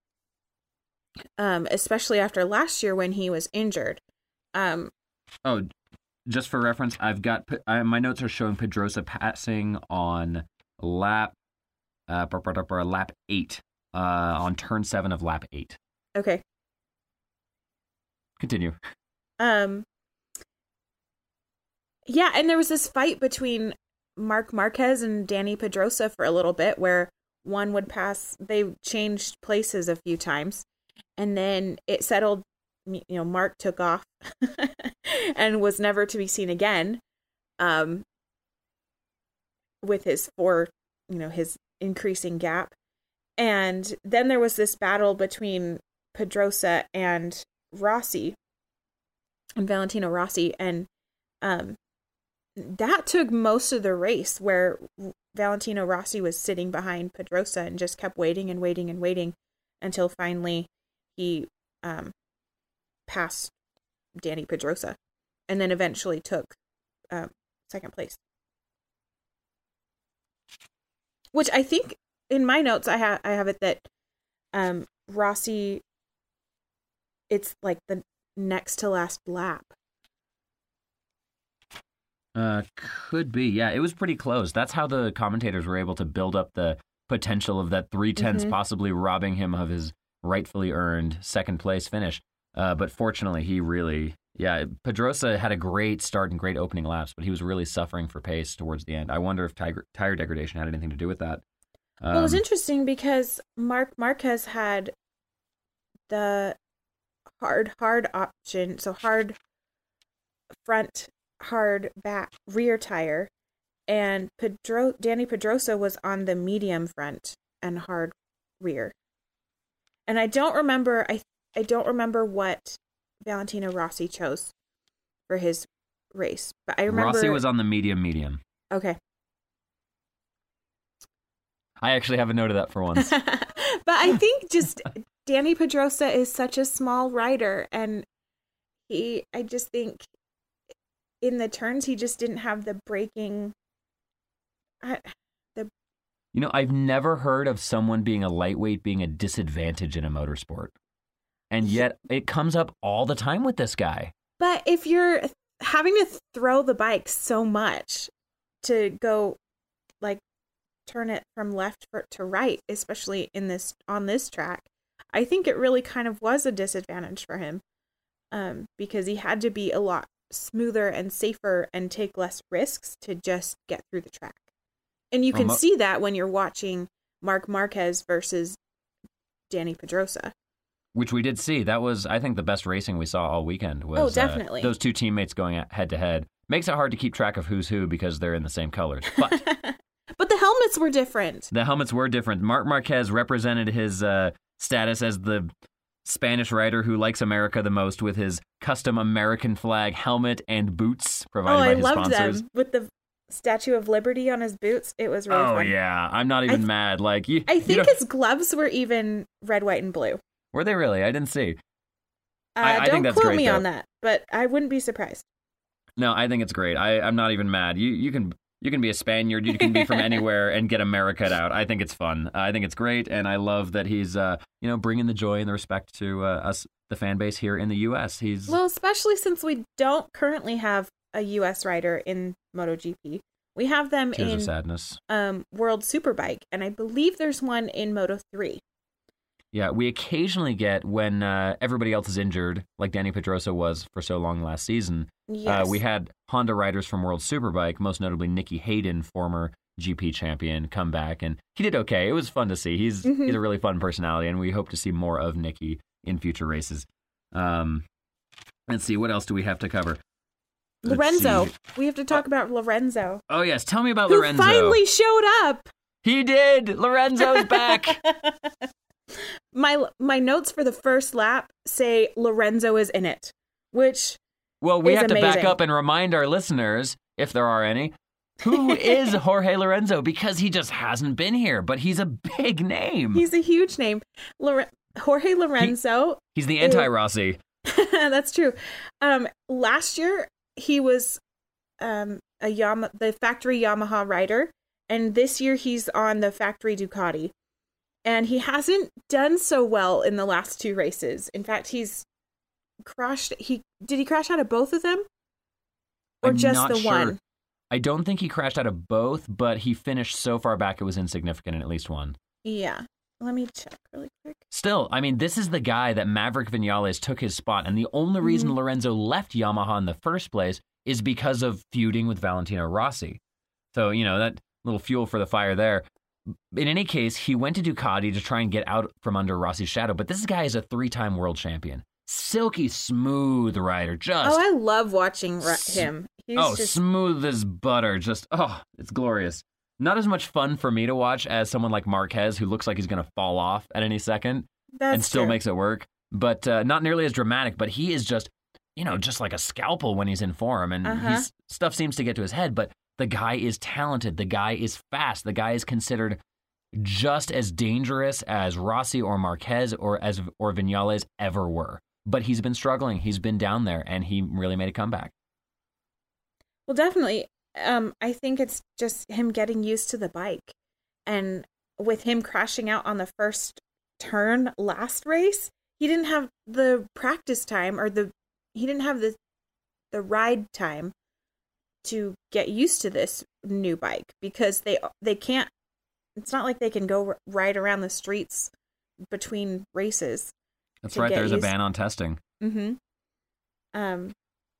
[1.37, 3.99] Um, especially after last year when he was injured.
[4.53, 4.89] Um,
[5.43, 5.63] Oh,
[6.27, 10.45] just for reference, I've got uh, my notes are showing Pedrosa passing on
[10.81, 11.33] lap
[12.07, 12.25] uh,
[12.83, 13.59] lap eight
[13.93, 15.75] uh, on turn seven of lap eight.
[16.17, 16.41] Okay.
[18.39, 18.73] Continue.
[19.39, 19.83] Um,
[22.07, 23.73] yeah, and there was this fight between
[24.15, 27.09] Marc Marquez and Dani Pedrosa for a little bit where
[27.43, 30.63] one would pass, they changed places a few times,
[31.17, 32.41] and then it settled.
[32.85, 34.03] You know, Marc took off
[35.35, 36.99] and was never to be seen again.
[37.59, 38.03] Um,
[39.83, 40.69] with his four,
[41.09, 42.73] you know, his increasing gap.
[43.37, 45.79] And then there was this battle between
[46.17, 48.33] Pedrosa and Rossi
[49.55, 50.87] and Valentino Rossi and
[51.43, 51.75] um
[52.55, 54.79] that took most of the race where
[55.35, 59.33] Valentino Rossi was sitting behind Pedrosa and just kept waiting and waiting and waiting
[59.79, 60.65] until finally
[61.15, 61.47] he
[61.83, 62.09] um
[63.05, 63.51] passed
[64.19, 64.95] Dani Pedrosa
[65.47, 66.55] and then eventually took
[67.11, 67.29] um
[67.69, 68.15] second place.
[71.31, 71.93] Which I think
[72.27, 73.81] in my notes I have I have it that
[74.51, 75.81] um Rossi
[77.29, 78.03] it's like the
[78.35, 79.65] next to last lap.
[82.35, 83.45] Uh, could be.
[83.47, 84.51] Yeah, it was pretty close.
[84.51, 86.77] That's how the commentators were able to build up the
[87.09, 88.49] potential of that three tenths Mhm.
[88.51, 89.91] possibly robbing him of his
[90.23, 92.21] rightfully earned second place finish.
[92.53, 97.13] Uh, but fortunately, he really, yeah, Pedrosa had a great start and great opening laps,
[97.13, 99.11] but he was really suffering for pace towards the end.
[99.11, 101.41] I wonder if tire, tire degradation had anything to do with that.
[102.01, 104.91] well, it was Um, interesting because Marc Marquez had
[106.09, 106.55] the
[107.41, 109.35] hard hard option, so hard
[110.65, 111.07] front,
[111.43, 113.27] hard back rear tire,
[113.87, 118.11] and Pedro Dani Pedrosa was on the medium front and hard
[118.61, 118.91] rear.
[120.07, 121.21] And I don't remember I
[121.55, 122.75] I don't remember what
[123.23, 124.51] Valentino Rossi chose
[125.27, 125.65] for his
[126.13, 128.41] race, but I remember Rossi was on the medium medium.
[128.71, 128.97] okay.
[131.79, 133.09] I actually have a note of that for once.
[133.11, 133.23] but
[133.87, 134.81] I think just
[135.27, 138.05] Dani Pedrosa is such a small rider, and
[138.87, 140.05] he, I just think
[141.21, 143.51] in the turns he just didn't have the braking.
[144.81, 144.97] I, uh,
[145.55, 145.69] the
[146.33, 150.09] you know, I've never heard of someone being a lightweight being a disadvantage in a
[150.09, 150.69] motorsport.
[151.49, 154.11] and yet it comes up all the time with this guy.
[154.39, 155.21] But if you're
[155.61, 158.09] having to throw the bike so much
[158.63, 159.37] to go
[160.01, 160.19] like
[160.85, 164.61] turn it from left to right, especially in this on this track,
[165.17, 167.61] I think it really kind of was a disadvantage for him.
[168.31, 172.95] Um, because he had to be a lot smoother and safer and take less risks
[173.01, 174.35] to just get through the track.
[175.11, 176.87] And you can um, see that when you're watching
[177.21, 178.55] Marc Marquez versus
[179.51, 180.33] Dani Pedrosa.
[180.93, 181.63] Which we did see.
[181.63, 183.85] That was, I think, the best racing we saw all weekend.
[183.85, 184.59] Was, oh, definitely.
[184.59, 186.25] Uh, those two teammates going head to head.
[186.49, 189.05] Makes it hard to keep track of who's who because they're in the same colors.
[189.17, 189.31] But
[190.17, 191.49] but the helmets were different.
[191.51, 192.41] The helmets were different.
[192.41, 195.49] Marc Marquez represented his uh, status as the
[196.05, 201.25] Spanish writer who likes America the most with his custom American flag helmet and boots
[201.31, 202.41] provided oh, by I his loved sponsors.
[202.41, 202.87] them with the
[203.29, 204.93] Statue of Liberty on his boots.
[204.97, 205.67] It was really oh, fun.
[205.67, 207.01] yeah, I'm not even th- mad.
[207.01, 210.17] Like you, I think you his gloves were even red, white, and blue.
[210.53, 211.03] Were they really?
[211.03, 211.57] I didn't see.
[212.55, 213.55] Uh, I, I don't think that's quote great, me though.
[213.55, 215.23] on that, but I wouldn't be surprised.
[215.97, 216.77] No, I think it's great.
[216.77, 217.77] I, I'm not even mad.
[217.77, 219.45] You you can you can be a Spaniard.
[219.45, 221.51] You can be from anywhere and get America out.
[221.51, 222.29] I think it's fun.
[222.33, 225.39] I think it's great, and I love that he's uh you know bringing the joy
[225.39, 228.19] and the respect to uh, us, the fan base here in the U.S.
[228.19, 231.65] He's Well, especially since we don't currently have a U.S.
[231.65, 233.19] rider in MotoGP.
[233.55, 234.99] We have them tears in sadness.
[235.09, 238.59] um, World Superbike, and I believe there's one in Moto 3.
[239.51, 244.01] Yeah, we occasionally get when uh, everybody else is injured, like Dani Pedrosa was for
[244.03, 245.09] so long last season.
[245.27, 245.67] Yes.
[245.67, 250.67] Uh, we had Honda riders from World Superbike, most notably Nicky Hayden, former GP champion,
[250.69, 252.07] come back, and he did okay.
[252.07, 252.77] It was fun to see.
[252.77, 253.25] He's Mhm.
[253.25, 256.47] he's a really fun personality, and we hope to see more of Nicky in future
[256.47, 256.85] races.
[257.33, 257.83] Um,
[258.67, 259.97] let's see, what else do we have to cover?
[260.83, 261.45] Let's Lorenzo.
[261.45, 261.51] see.
[261.75, 263.19] We have to talk about Lorenzo.
[263.29, 264.41] Oh yes, tell me about Who Lorenzo.
[264.43, 265.67] finally showed up.
[266.03, 266.69] He did.
[266.79, 268.03] Lorenzo's back.
[269.53, 273.31] my my notes for the first lap say Lorenzo is in it,
[273.71, 274.15] which
[274.61, 277.93] Well, we have to back up and remind our listeners, if there are any,
[278.41, 283.13] who is Jorge Lorenzo because he just hasn't been here, but he's a big name.
[283.13, 284.01] he's a huge name.
[284.39, 286.17] Lore- Jorge Lorenzo.
[286.35, 287.37] He's the anti Rossi.
[287.91, 288.53] that's true.
[289.01, 291.19] Um, last year he was
[291.79, 294.49] um a Yama the factory Yamaha rider,
[294.89, 297.31] and this year he's on the factory Ducati.
[298.05, 301.29] And he hasn't done so well in the last two races.
[301.33, 302.05] In fact, he's
[302.85, 303.33] crashed.
[303.37, 305.03] He did he crash out of both of them,
[306.23, 306.91] or I'm just not the sure.
[306.91, 307.19] one?
[307.69, 310.85] I don't think he crashed out of both, but he finished so far back it
[310.85, 312.15] was insignificant in at least one.
[312.43, 312.81] Yeah.
[313.19, 314.35] Let me check really quick.
[314.51, 317.87] Still, I mean, this is the guy that Maverick Vinales took his spot, and the
[317.91, 318.57] only reason Mm-hmm.
[318.57, 323.19] Lorenzo left Yamaha in the first place is because of feuding with Valentino Rossi.
[323.73, 325.83] So, you know, that little fuel for the fire there.
[326.55, 329.69] In any case, he went to Ducati to try and get out from under Rossi's
[329.69, 331.83] shadow, but this guy is a three time world champion.
[332.07, 336.07] Silky smooth rider, just Oh, I love watching ra- him.
[336.25, 337.99] He's oh, just smooth as butter.
[337.99, 339.43] Just oh, it's glorious.
[339.79, 342.77] Not as much fun for me to watch as someone like Marquez, who looks like
[342.77, 344.45] he's going to fall off at any second
[344.79, 345.29] that's and still true.
[345.29, 345.85] makes it work.
[346.11, 347.57] But uh, not nearly as dramatic.
[347.57, 348.29] But he is just,
[348.75, 351.09] you know, just like a scalpel when he's in form, and Uh-huh.
[351.09, 352.55] he's stuff seems to get to his head.
[352.55, 354.17] But the guy is talented.
[354.17, 355.23] The guy is fast.
[355.25, 356.19] The guy is considered
[356.81, 361.79] just as dangerous as Rossi or Marquez or as or Vinales ever were.
[362.09, 362.99] But he's been struggling.
[362.99, 365.11] He's been down there, and he really made a comeback.
[366.65, 367.27] Well, definitely.
[367.61, 370.53] Um, I think it's just him getting used to the bike,
[371.05, 371.45] and
[371.77, 373.59] with him crashing out on the first
[373.99, 378.11] turn last race, he didn't have the practice time or the
[378.53, 379.15] he didn't have the
[379.91, 380.91] the ride time
[381.85, 385.49] to get used to this new bike because they they can't.
[386.15, 388.49] It's not like they can go ride around the streets
[389.11, 390.31] between races.
[390.81, 391.09] That's right.
[391.09, 392.19] There's a ban on testing.
[392.43, 392.73] Mm-hmm.
[393.73, 394.11] Um.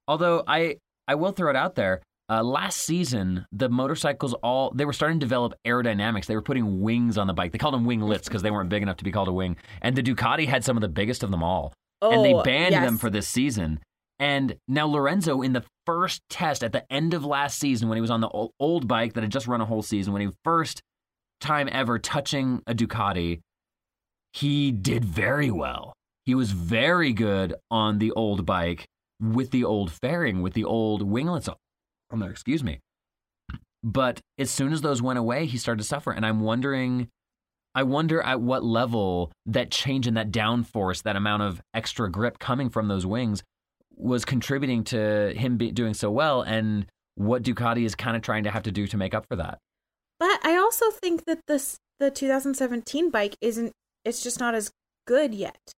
[0.08, 0.78] Although I
[1.08, 2.02] I will throw it out there.
[2.30, 6.26] Uh, last season, the motorcycles all they were starting to develop aerodynamics.
[6.26, 7.54] They were putting wings on the bike.
[7.54, 9.56] They called them winglets because they weren't big enough to be called a wing.
[9.82, 11.74] And the Ducati had some of the biggest of them all.
[12.02, 13.80] and they oh, banned them for this season.
[14.20, 18.02] And now Lorenzo, in the first test at the end of last season, when he
[18.02, 20.82] was on the old bike that had just run a whole season, when he first
[21.40, 23.42] time ever touching a Ducati,
[24.34, 25.94] he did very well.
[26.28, 31.02] He was very good on the old bike with the old fairing, with the old
[31.02, 32.30] winglets on there.
[32.30, 32.82] Excuse me.
[33.82, 37.08] But as soon as those went away, he started to suffer, and I'm wondering.
[37.74, 42.40] I wonder at what level that change in that downforce, that amount of extra grip
[42.40, 43.42] coming from those wings,
[43.96, 48.44] was contributing to him be, doing so well, and what Ducati is kind of trying
[48.44, 49.60] to have to do to make up for that.
[50.20, 53.72] But I also think that this the 2017 bike isn't
[54.04, 54.72] it's just not as
[55.06, 55.74] good yet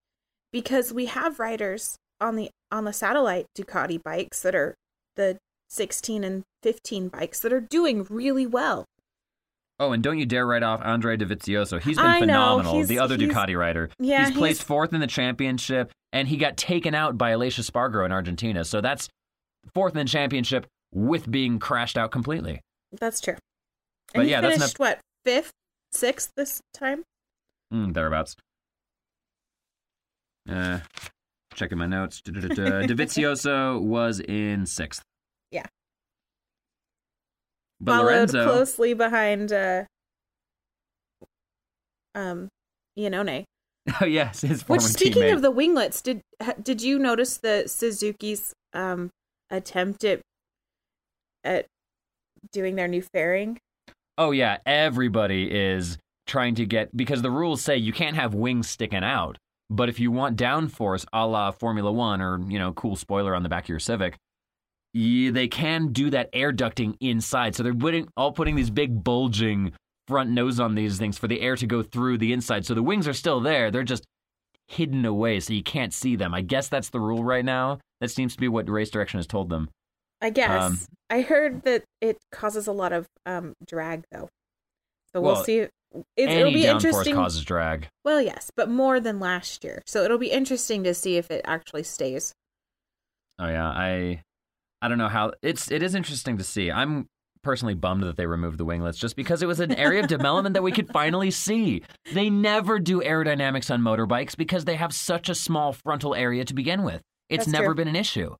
[0.51, 4.75] because we have riders on the on the satellite Ducati bikes that are
[5.15, 5.37] the
[5.69, 8.85] 16 and 15 bikes that are doing really well.
[9.79, 11.81] Oh, and don't you dare write off Andre Dovizioso.
[11.81, 13.89] He's been I phenomenal, he's- the other Ducati rider.
[13.97, 17.57] Yeah, he's placed he's- fourth in the championship, and he got taken out by Aleix
[17.59, 18.65] Espargaro in Argentina.
[18.65, 19.07] So that's
[19.73, 22.59] fourth in the championship with being crashed out completely.
[22.91, 23.37] That's true.
[24.13, 25.51] But And he yeah, that's finished what fifth,
[25.91, 27.03] sixth this time.
[27.73, 28.35] Mm, thereabouts.
[30.49, 30.79] Uh,
[31.53, 32.21] checking my notes.
[32.21, 33.79] Da-da-da-da.
[33.79, 35.03] Was in sixth.
[35.51, 35.65] Yeah.
[37.79, 38.43] But Followed Lorenzo.
[38.45, 39.83] closely behind uh,
[42.15, 42.47] um,
[42.97, 43.43] Iannone.
[44.01, 45.33] Oh, yes, his former Which, speaking teammate.
[45.33, 46.21] of the winglets, did
[46.61, 49.09] did you notice the Suzuki's um
[49.49, 50.21] attempt at
[51.43, 51.65] at
[52.53, 53.57] doing their new fairing?
[54.19, 58.69] Oh yeah, everybody is trying to get because the rules say you can't have wings
[58.69, 59.37] sticking out.
[59.69, 63.43] But if you want downforce, a la Formula One, or you know, cool spoiler on
[63.43, 64.15] the back of your Civic,
[64.93, 67.55] you, they can do that air ducting inside.
[67.55, 69.73] So they're putting all putting these big bulging
[70.07, 72.65] front nose on these things for the air to go through the inside.
[72.65, 74.03] So the wings are still there; they're just
[74.67, 76.33] hidden away, so you can't see them.
[76.33, 77.79] I guess that's the rule right now.
[78.01, 79.69] That seems to be what Race Direction has told them.
[80.21, 80.79] I guess Um,
[81.09, 84.29] I heard that it causes a lot of um drag though,
[85.13, 85.67] so we'll Well, see.
[86.15, 87.15] It, it'll Any be downforce interesting.
[87.15, 87.87] causes drag.
[88.05, 91.41] Well, yes, but more than last year, so it'll be interesting to see if it
[91.45, 92.33] actually stays.
[93.39, 94.21] Oh yeah, I
[94.81, 96.71] I don't know how it's it is interesting to see.
[96.71, 97.07] I'm
[97.41, 100.53] personally bummed that they removed the winglets just because it was an area of development
[100.53, 101.83] that we could finally see.
[102.13, 106.53] They never do aerodynamics on motorbikes because they have such a small frontal area to
[106.53, 107.01] begin with.
[107.29, 107.75] It's That's never true.
[107.75, 108.35] been an issue.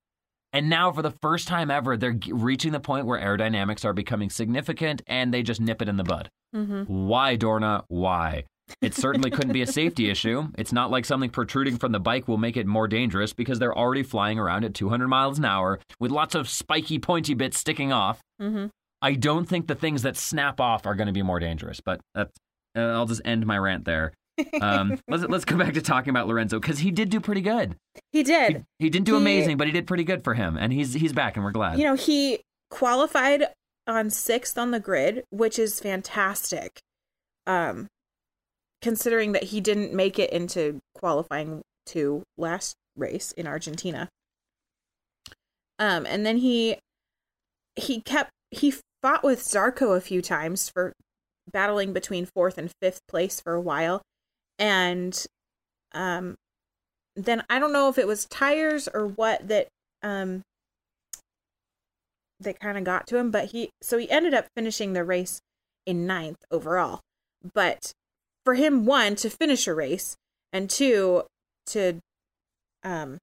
[0.52, 3.92] And now for the first time ever they're g- reaching the point where aerodynamics are
[3.94, 6.28] becoming significant and they just nip it in the bud.
[6.54, 6.84] Mm-hmm.
[7.06, 7.84] Why, Dorna?
[7.88, 8.44] Why?
[8.80, 10.48] It certainly couldn't be a safety issue.
[10.56, 13.76] It's not like something protruding from the bike will make it more dangerous because they're
[13.76, 17.92] already flying around at 200 miles an hour with lots of spiky, pointy bits sticking
[17.92, 18.20] off.
[18.40, 18.66] Mm-hmm.
[19.02, 22.00] I don't think the things that snap off are going to be more dangerous, but
[22.14, 22.30] that's,
[22.76, 24.12] uh, I'll just end my rant there.
[24.60, 27.74] Um, let's, let's go back to talking about Lorenzo because he did do pretty good.
[28.12, 28.64] He He, did.
[28.78, 31.12] he didn't do He- amazing, but he did pretty good for him, and he's he's
[31.12, 31.78] back, and we're glad.
[31.78, 33.44] You know, he qualified
[33.90, 36.80] on sixth on the grid, which is fantastic.
[37.46, 37.88] Um,
[38.82, 44.08] considering that he didn't make it into qualifying to last race in Argentina.
[45.78, 46.76] Um, and then he
[47.76, 50.92] he kept he fought with Zarco a few times for
[51.50, 54.02] battling between fourth and fifth place for a while,
[54.58, 55.26] and
[55.92, 56.36] um,
[57.16, 59.68] then I don't know if it was tires or what that
[60.02, 60.42] um
[62.40, 65.40] that kind of got to him, but he so he ended up finishing the race
[65.86, 67.00] in ninth overall.
[67.54, 67.92] But
[68.44, 70.16] for him, one to finish a race,
[70.52, 71.24] and two
[71.66, 71.98] to
[72.82, 73.18] um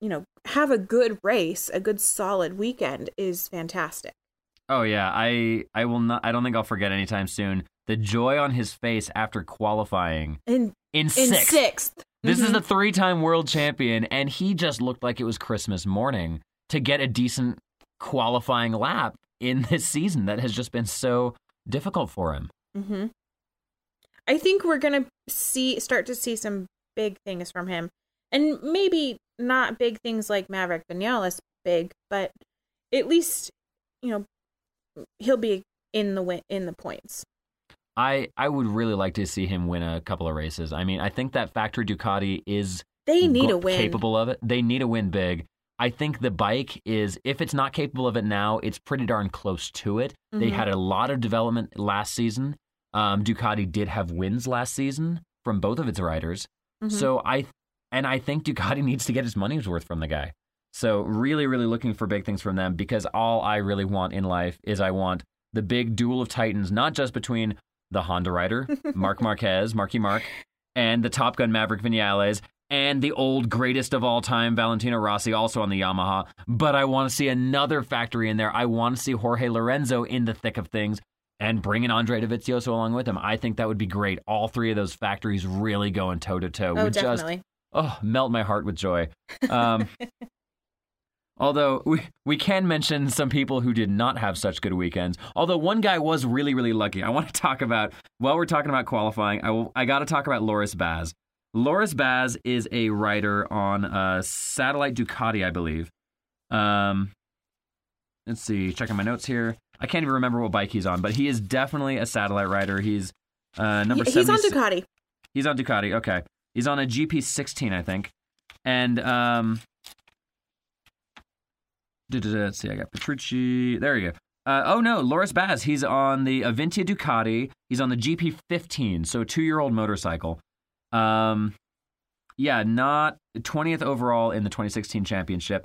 [0.00, 4.12] you know have a good race, a good solid weekend is fantastic.
[4.68, 6.24] Oh yeah, I I will not.
[6.24, 10.72] I don't think I'll forget anytime soon the joy on his face after qualifying In
[10.92, 11.50] in in sixth.
[11.52, 12.52] 6th This is Mhm.
[12.52, 16.40] the three-time world champion, and he just looked like it was Christmas morning
[16.72, 17.58] to get a decent
[18.00, 21.34] qualifying lap in this season that has just been so
[21.68, 22.50] difficult for him.
[22.76, 23.06] Mm-hmm.
[24.26, 27.88] I think we're gonna see start to see some big things from him,
[28.30, 32.30] and maybe not big things like Maverick Vinales big, but
[32.92, 33.50] at least
[34.02, 34.24] you know
[35.18, 37.24] he'll be in the win- in the points.
[37.96, 40.72] I I would really like to see him win a couple of races.
[40.72, 43.76] I mean, I think that factory Ducati is They need go- a win.
[43.76, 44.38] capable of it.
[44.42, 45.44] They need a win big.
[45.78, 49.28] I think the bike is, if it's not capable of it now, it's pretty darn
[49.30, 50.14] close to it.
[50.30, 50.52] They Mhm.
[50.52, 52.56] had a lot of development last season.
[52.94, 56.46] Um, Ducati did have wins last season from both of its riders.
[56.84, 56.92] Mhm.
[56.92, 57.46] So I,
[57.90, 60.32] and I think Ducati needs to get his money's worth from the guy.
[60.74, 64.24] So really, really looking for big things from them because all I really want in
[64.24, 67.56] life is I want the big duel of titans, not just between
[67.90, 70.22] the Honda rider, Marc Marquez, Marky Mark,
[70.74, 72.40] and the Top Gun Maverick Vinales,
[72.72, 76.24] and the old greatest of all time, Valentino Rossi, also on the Yamaha.
[76.48, 78.50] But I want to see another factory in there.
[78.50, 80.98] I want to see Jorge Lorenzo in the thick of things
[81.38, 83.18] and bringing Andre Dovizioso along with him.
[83.18, 84.20] I think that would be great.
[84.26, 86.74] All three of those factories really going toe to toe.
[86.78, 87.26] oh, Would just
[87.74, 89.08] oh melt my heart with joy.
[89.50, 89.86] Um,
[91.36, 95.18] although we we can mention some people who did not have such good weekends.
[95.36, 97.02] Although one guy was really really lucky.
[97.02, 99.44] I want to talk about while we're talking about qualifying.
[99.44, 101.12] I will, I got to talk about Loris Baz.
[101.54, 105.90] Loris Baz is a rider on uh, Satellite Ducati, I believe.
[106.50, 107.10] Um,
[108.26, 109.56] let's see, checking my notes here.
[109.80, 112.80] I can't even remember what bike he's on, but he is definitely a satellite rider.
[112.80, 113.12] He's
[113.58, 114.84] uh, number He- he's on Ducati.
[115.34, 115.94] He's on Ducati.
[115.94, 116.22] Okay.
[116.54, 118.10] He's on a GP 16, I think.
[118.64, 119.60] And um
[122.12, 123.78] let's see, I got Petrucci.
[123.78, 124.16] There you go.
[124.44, 125.62] Uh, oh no, Loris Baz.
[125.62, 127.50] He's on the Avintia Ducati.
[127.68, 130.38] He's on the GP 15, so two year old motorcycle.
[130.92, 131.54] Um,
[132.36, 135.64] yeah, not 20th overall in the 2016 championship.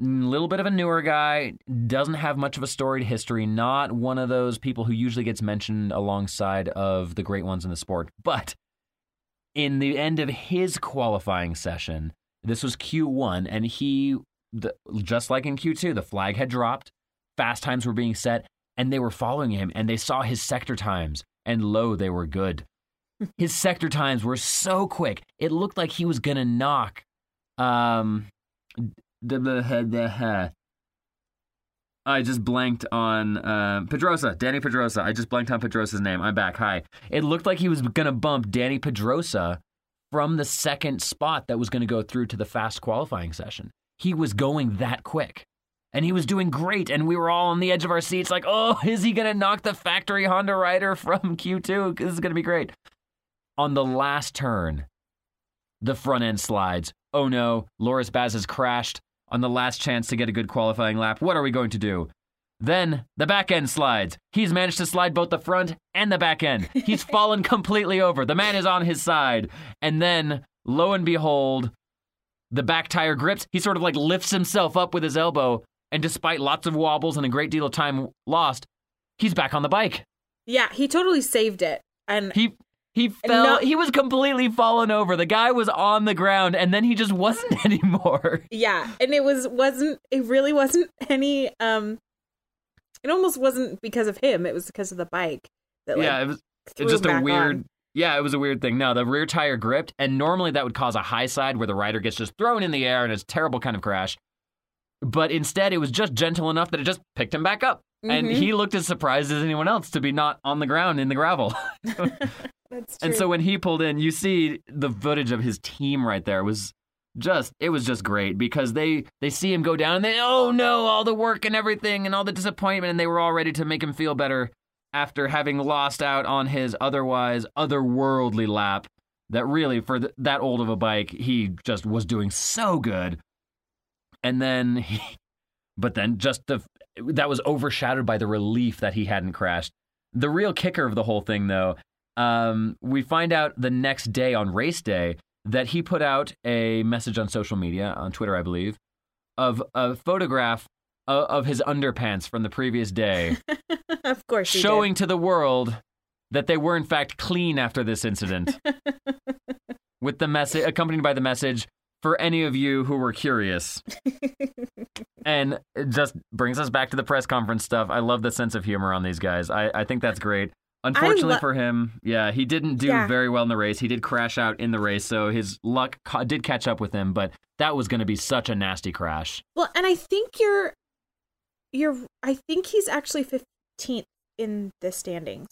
[0.00, 1.54] A little bit of a newer guy,
[1.86, 5.40] doesn't have much of a storied history, not one of those people who usually gets
[5.40, 8.08] mentioned alongside of the great ones in the sport.
[8.22, 8.54] But
[9.54, 14.16] in the end of his qualifying session, this was Q1, and he,
[14.52, 16.90] the, just like in Q2, the flag had dropped,
[17.36, 20.74] fast times were being set, and they were following him, and they saw his sector
[20.74, 22.64] times, and lo, they were good.
[23.38, 27.04] His sector times were so quick, it looked like he was going to knock
[27.58, 28.26] um,
[28.76, 30.52] the, the, the,
[32.06, 35.02] I just blanked on uh, Pedrosa, Dani Pedrosa.
[35.02, 36.20] I just blanked on Pedrosa's name.
[36.20, 36.56] I'm back.
[36.58, 36.82] Hi.
[37.10, 39.60] It looked like he was going to bump Dani Pedrosa
[40.12, 43.70] from the second spot that was going to go through to the fast qualifying session.
[43.98, 45.44] He was going that quick.
[45.94, 48.28] And he was doing great, and we were all on the edge of our seats,
[48.28, 51.96] like, oh, is he going to knock the factory Honda rider from Q2?
[51.96, 52.72] This is going to be great.
[53.56, 54.86] On the last turn,
[55.80, 56.92] the front end slides.
[57.12, 60.98] Oh no, Loris Baz has crashed on the last chance to get a good qualifying
[60.98, 61.20] lap.
[61.20, 62.08] What are we going to do?
[62.60, 64.16] Then the back end slides.
[64.32, 66.68] He's managed to slide both the front and the back end.
[66.72, 68.24] He's fallen completely over.
[68.24, 69.50] The man is on his side.
[69.82, 71.70] And then, lo and behold,
[72.50, 73.46] the back tire grips.
[73.52, 75.62] He sort of like lifts himself up with his elbow.
[75.92, 78.66] And despite lots of wobbles and a great deal of time lost,
[79.18, 80.04] he's back on the bike.
[80.46, 81.80] Yeah, he totally saved it.
[82.08, 82.54] And he
[82.94, 83.44] he fell.
[83.44, 85.16] No, he was completely fallen over.
[85.16, 88.42] The guy was on the ground, and then he just wasn't anymore.
[88.50, 89.98] Yeah, and it was wasn't.
[90.10, 91.50] It really wasn't any.
[91.58, 91.98] Um,
[93.02, 94.46] it almost wasn't because of him.
[94.46, 95.48] It was because of the bike.
[95.86, 96.42] That, like, yeah, it was.
[96.76, 97.56] It's just a weird.
[97.56, 97.64] On.
[97.94, 98.78] Yeah, it was a weird thing.
[98.78, 101.74] No, the rear tire gripped, and normally that would cause a high side where the
[101.74, 104.16] rider gets just thrown in the air and it's a terrible kind of crash.
[105.00, 107.82] But instead, it was just gentle enough that it just picked him back up.
[108.04, 108.10] Mm-hmm.
[108.10, 111.08] And he looked as surprised as anyone else to be not on the ground in
[111.08, 111.54] the gravel.
[113.02, 116.42] And so when he pulled in, you see the footage of his team right there.
[116.44, 116.72] Was
[117.16, 120.50] just it was just great because they they see him go down and they oh
[120.50, 123.52] no all the work and everything and all the disappointment and they were all ready
[123.52, 124.50] to make him feel better
[124.92, 128.88] after having lost out on his otherwise otherworldly lap
[129.30, 133.18] that really for th- that old of a bike he just was doing so good.
[134.22, 135.00] And then he,
[135.76, 136.62] but then just the
[136.96, 139.72] that was overshadowed by the relief that he hadn't crashed.
[140.12, 141.76] The real kicker of the whole thing though
[142.16, 146.82] um, we find out the next day on race day that he put out a
[146.82, 148.78] message on social media, on Twitter, I believe,
[149.36, 150.66] of a photograph
[151.06, 153.36] of, of his underpants from the previous day.
[154.04, 155.76] of course, showing to the world
[156.30, 158.58] that they were in fact clean after this incident.
[160.04, 161.66] with the message accompanied by the message
[162.02, 163.82] for any of you who were curious.
[165.24, 167.88] and it just brings us back to the press conference stuff.
[167.90, 169.48] I love the sense of humor on these guys.
[169.48, 170.52] I, I think that's great.
[170.84, 173.06] Unfortunately lo- for him, yeah, he didn't do yeah.
[173.06, 173.78] very well in the race.
[173.78, 176.92] He did crash out in the race, so his luck ca- did catch up with
[176.92, 177.14] him.
[177.14, 179.42] But that was going to be such a nasty crash.
[179.56, 180.74] Well, and I think you're,
[181.72, 181.96] you're.
[182.22, 184.06] I think he's actually fifteenth
[184.36, 185.48] in the standings.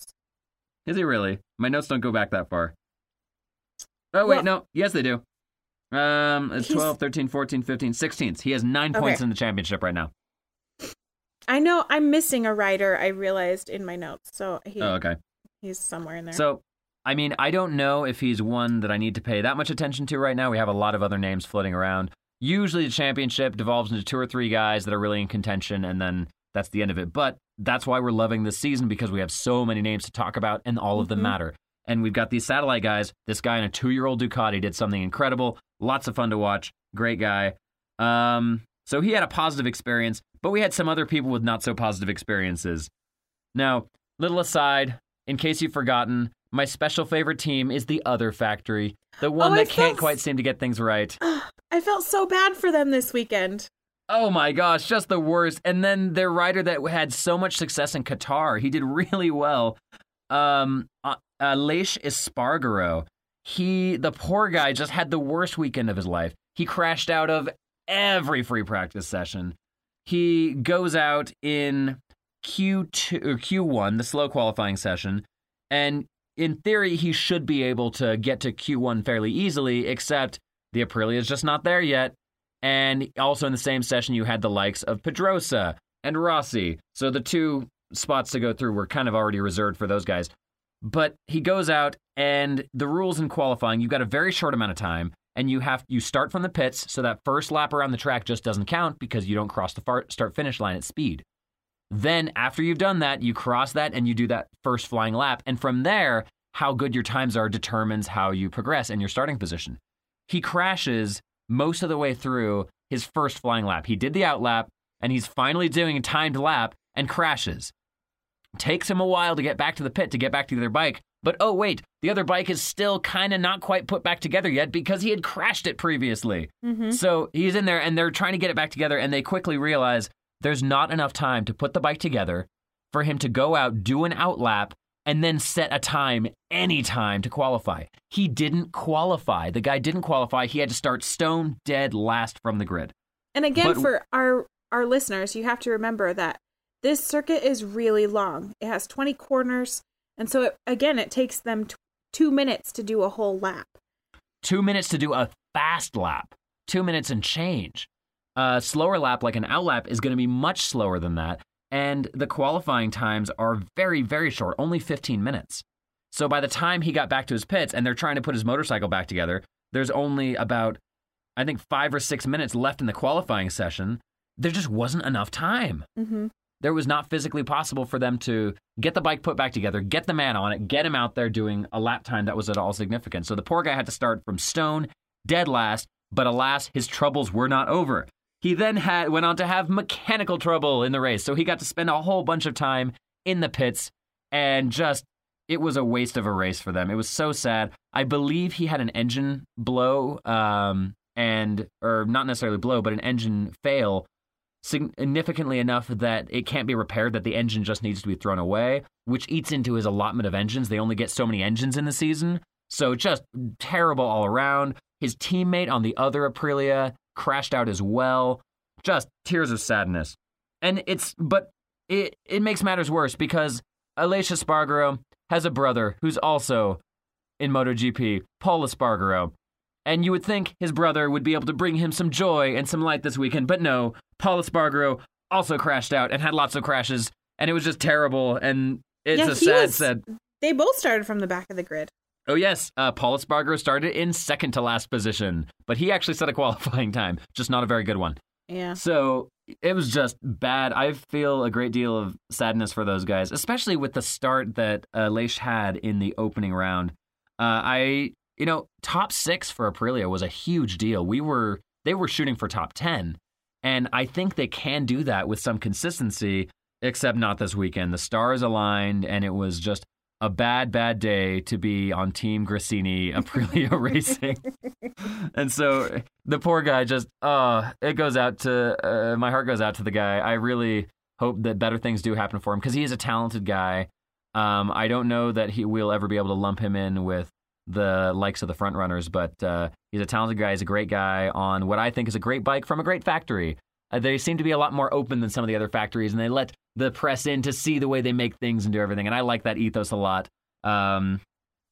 [0.87, 1.39] Is he really?
[1.59, 2.75] My notes don't go back that far.
[4.13, 4.67] Oh wait, well, no.
[4.75, 5.23] Yes, they do.
[5.93, 8.41] Um, it's 12, 13, 14, 15, 16th.
[8.41, 10.11] He has nine points in the championship right now.
[11.49, 12.99] I know I'm missing a writer.
[12.99, 14.31] I realized in my notes.
[14.33, 15.17] So he, oh, okay.
[15.61, 16.35] He's somewhere in there.
[16.35, 16.63] So,
[17.05, 19.71] I mean, I don't know if he's one that I need to pay that much
[19.71, 20.51] attention to right now.
[20.51, 22.11] We have a lot of other names floating around.
[22.41, 26.01] Usually, the championship devolves into two or three guys that are really in contention, and
[26.01, 27.13] then that's the end of it.
[27.13, 30.37] But that's why we're loving this season because we have so many names to talk
[30.37, 31.25] about, and all of them mm-hmm.
[31.25, 31.55] matter.
[31.87, 33.13] And we've got these satellite guys.
[33.27, 35.59] This guy in a two-year-old Ducati did something incredible.
[35.81, 36.73] Lots of fun to watch.
[36.95, 37.55] Great guy.
[37.99, 38.63] Um,
[38.93, 41.73] so he had a positive experience, but we had some other people with not so
[41.73, 42.91] positive experiences.
[43.55, 43.87] Now,
[44.19, 49.31] little aside, in case you've forgotten, my special favorite team is the other factory, the
[49.31, 51.17] one oh, that can't quite seem to get things right.
[51.23, 53.67] I felt so bad for them this weekend.
[54.11, 55.63] Oh my gosh, just the worst.
[55.65, 59.79] And then their rider that had so much success in Qatar, he did really well.
[60.29, 63.07] Um, uh, uh, Aleix Espargaro,
[63.43, 66.35] he, the poor guy, just had the worst weekend of his life.
[66.57, 67.49] He crashed out of
[67.89, 69.55] every free practice session.
[70.07, 71.99] He goes out in
[72.45, 75.25] Q2 or Q1, the slow qualifying session,
[75.71, 76.07] and
[76.37, 80.39] in theory he should be able to get to Q1 fairly easily, except
[80.73, 82.15] the Aprilia is just not there yet.
[82.63, 86.79] And also in the same session you had the likes of Pedrosa and Rossi.
[86.95, 90.29] So the two spots to go through were kind of already reserved for those guys.
[90.83, 94.73] But he goes out, and the rules in qualifying, you've got a very short amount
[94.73, 97.91] of time, and you have you start from the pits, so that first lap around
[97.91, 100.85] the track just doesn't count because you don't cross the far, start finish line at
[100.85, 101.23] speed.
[101.91, 105.43] Then after you've done that, you cross that and you do that first flying lap,
[105.47, 106.25] and from there,
[106.55, 109.79] how good your times are determines how you progress and your starting position.
[110.29, 113.87] He crashes most of the way through his first flying lap.
[113.87, 114.69] He did the out lap,
[115.01, 117.73] and he's finally doing a timed lap and crashes.
[118.59, 120.61] Takes him a while to get back to the pit to get back to the
[120.61, 121.01] other bike.
[121.23, 124.51] But oh, wait, the other bike is still kind of not quite put back together
[124.51, 126.51] yet because he had crashed it previously.
[126.65, 126.91] Mm-hmm.
[126.91, 129.57] So he's in there and they're trying to get it back together, and they quickly
[129.57, 132.47] realize there's not enough time to put the bike together
[132.93, 134.75] for him to go out, do an out lap,
[135.07, 137.85] and then set a time any time to qualify.
[138.11, 139.51] He didn't qualify.
[139.51, 140.47] The guy didn't qualify.
[140.47, 142.93] He had to start stone dead last from the grid.
[143.35, 146.39] And again, But- for our our listeners, you have to remember that
[146.83, 148.53] this circuit is really long.
[148.61, 149.83] It has 20 corners,
[150.19, 151.77] and so it, again, it takes them t-
[152.13, 153.67] two minutes to do a whole lap.
[154.43, 156.35] two minutes to do a fast lap,
[156.67, 157.87] two minutes and change.
[158.35, 161.41] A slower lap, like an out lap, is going to be much slower than that.
[161.71, 165.63] And the qualifying times are very, very short, only 15 minutes.
[166.11, 168.35] So by the time he got back to his pits and they're trying to put
[168.35, 170.77] his motorcycle back together, there's only about,
[171.37, 174.01] I think, five or six minutes left in the qualifying session.
[174.37, 176.27] There just wasn't enough time Mm-hmm.
[176.63, 180.07] There was not physically possible for them to get the bike put back together, get
[180.07, 182.57] the man on it, get him out there doing a lap time that was at
[182.57, 183.27] all significant.
[183.27, 184.89] So the poor guy had to start from stone,
[185.27, 188.07] dead last, but alas, his troubles were not over.
[188.41, 191.59] He then had went on to have mechanical trouble in the race, so he got
[191.61, 192.93] to spend a whole bunch of time
[193.25, 193.91] in the pits
[194.31, 195.05] and just
[195.49, 196.91] it was a waste of a race for them.
[196.91, 197.73] It was so sad.
[197.93, 203.01] I believe he had an engine blow um and or not necessarily blow, but an
[203.01, 204.07] engine fail
[204.63, 208.39] significantly enough that it can't be repaired, that the engine just needs to be thrown
[208.39, 210.69] away, which eats into his allotment of engines.
[210.69, 212.41] They only get so many engines in the season.
[212.71, 213.23] So just
[213.59, 214.77] terrible all around.
[215.01, 218.41] His teammate on the other Aprilia crashed out as well.
[218.83, 220.15] Just tears of sadness.
[220.63, 221.51] And it's, but
[221.89, 223.63] it, it makes matters worse because
[223.99, 224.99] Aleix Espargaro
[225.29, 226.81] has a brother who's also
[227.41, 229.33] in MotoGP, Pol Espargaro.
[229.85, 232.69] And you would think his brother would be able to bring him some joy and
[232.69, 233.95] some light this weekend, but no.
[234.19, 238.37] Pol Espargaro also crashed out and had lots of crashes, and it was just terrible.
[238.37, 240.03] And it's Yeah, a sad, was- sad.
[240.41, 241.89] They both started from the back of the grid.
[242.29, 246.29] Oh yes, uh, Pol Espargaro started in second to last position, but he actually set
[246.29, 248.17] a qualifying time, just not a very good one.
[248.49, 248.75] Yeah.
[248.75, 249.29] So
[249.63, 250.73] it was just bad.
[250.73, 254.85] I feel a great deal of sadness for those guys, especially with the start that
[254.95, 256.91] uh, Aleix had in the opening round.
[257.41, 261.05] Uh, I, you know, top six for Aprilia was a huge deal.
[261.05, 263.19] We were they were shooting for top ten,
[263.63, 266.49] and I think they can do that with some consistency.
[266.85, 267.95] Except not this weekend.
[267.95, 269.85] The stars aligned, and it was just
[270.23, 274.37] a bad, bad day to be on Team Gresini Aprilia Racing.
[275.35, 279.61] and so the poor guy just, uh, it goes out to, uh, my heart goes
[279.61, 280.19] out to the guy.
[280.19, 280.87] I really
[281.19, 283.89] hope that better things do happen for him because he is a talented guy.
[284.33, 287.29] Um, I don't know that he will ever be able to lump him in with
[287.67, 290.51] the likes of the front runners, but uh, he's a talented guy.
[290.51, 293.05] He's a great guy on what I think is a great bike from a great
[293.05, 293.57] factory.
[293.91, 296.13] Uh, they seem to be a lot more open than some of the other factories,
[296.13, 298.81] and they let the press in to see the way they make things and do
[298.81, 299.07] everything.
[299.07, 300.29] And I like that ethos a lot.
[300.65, 301.21] Um,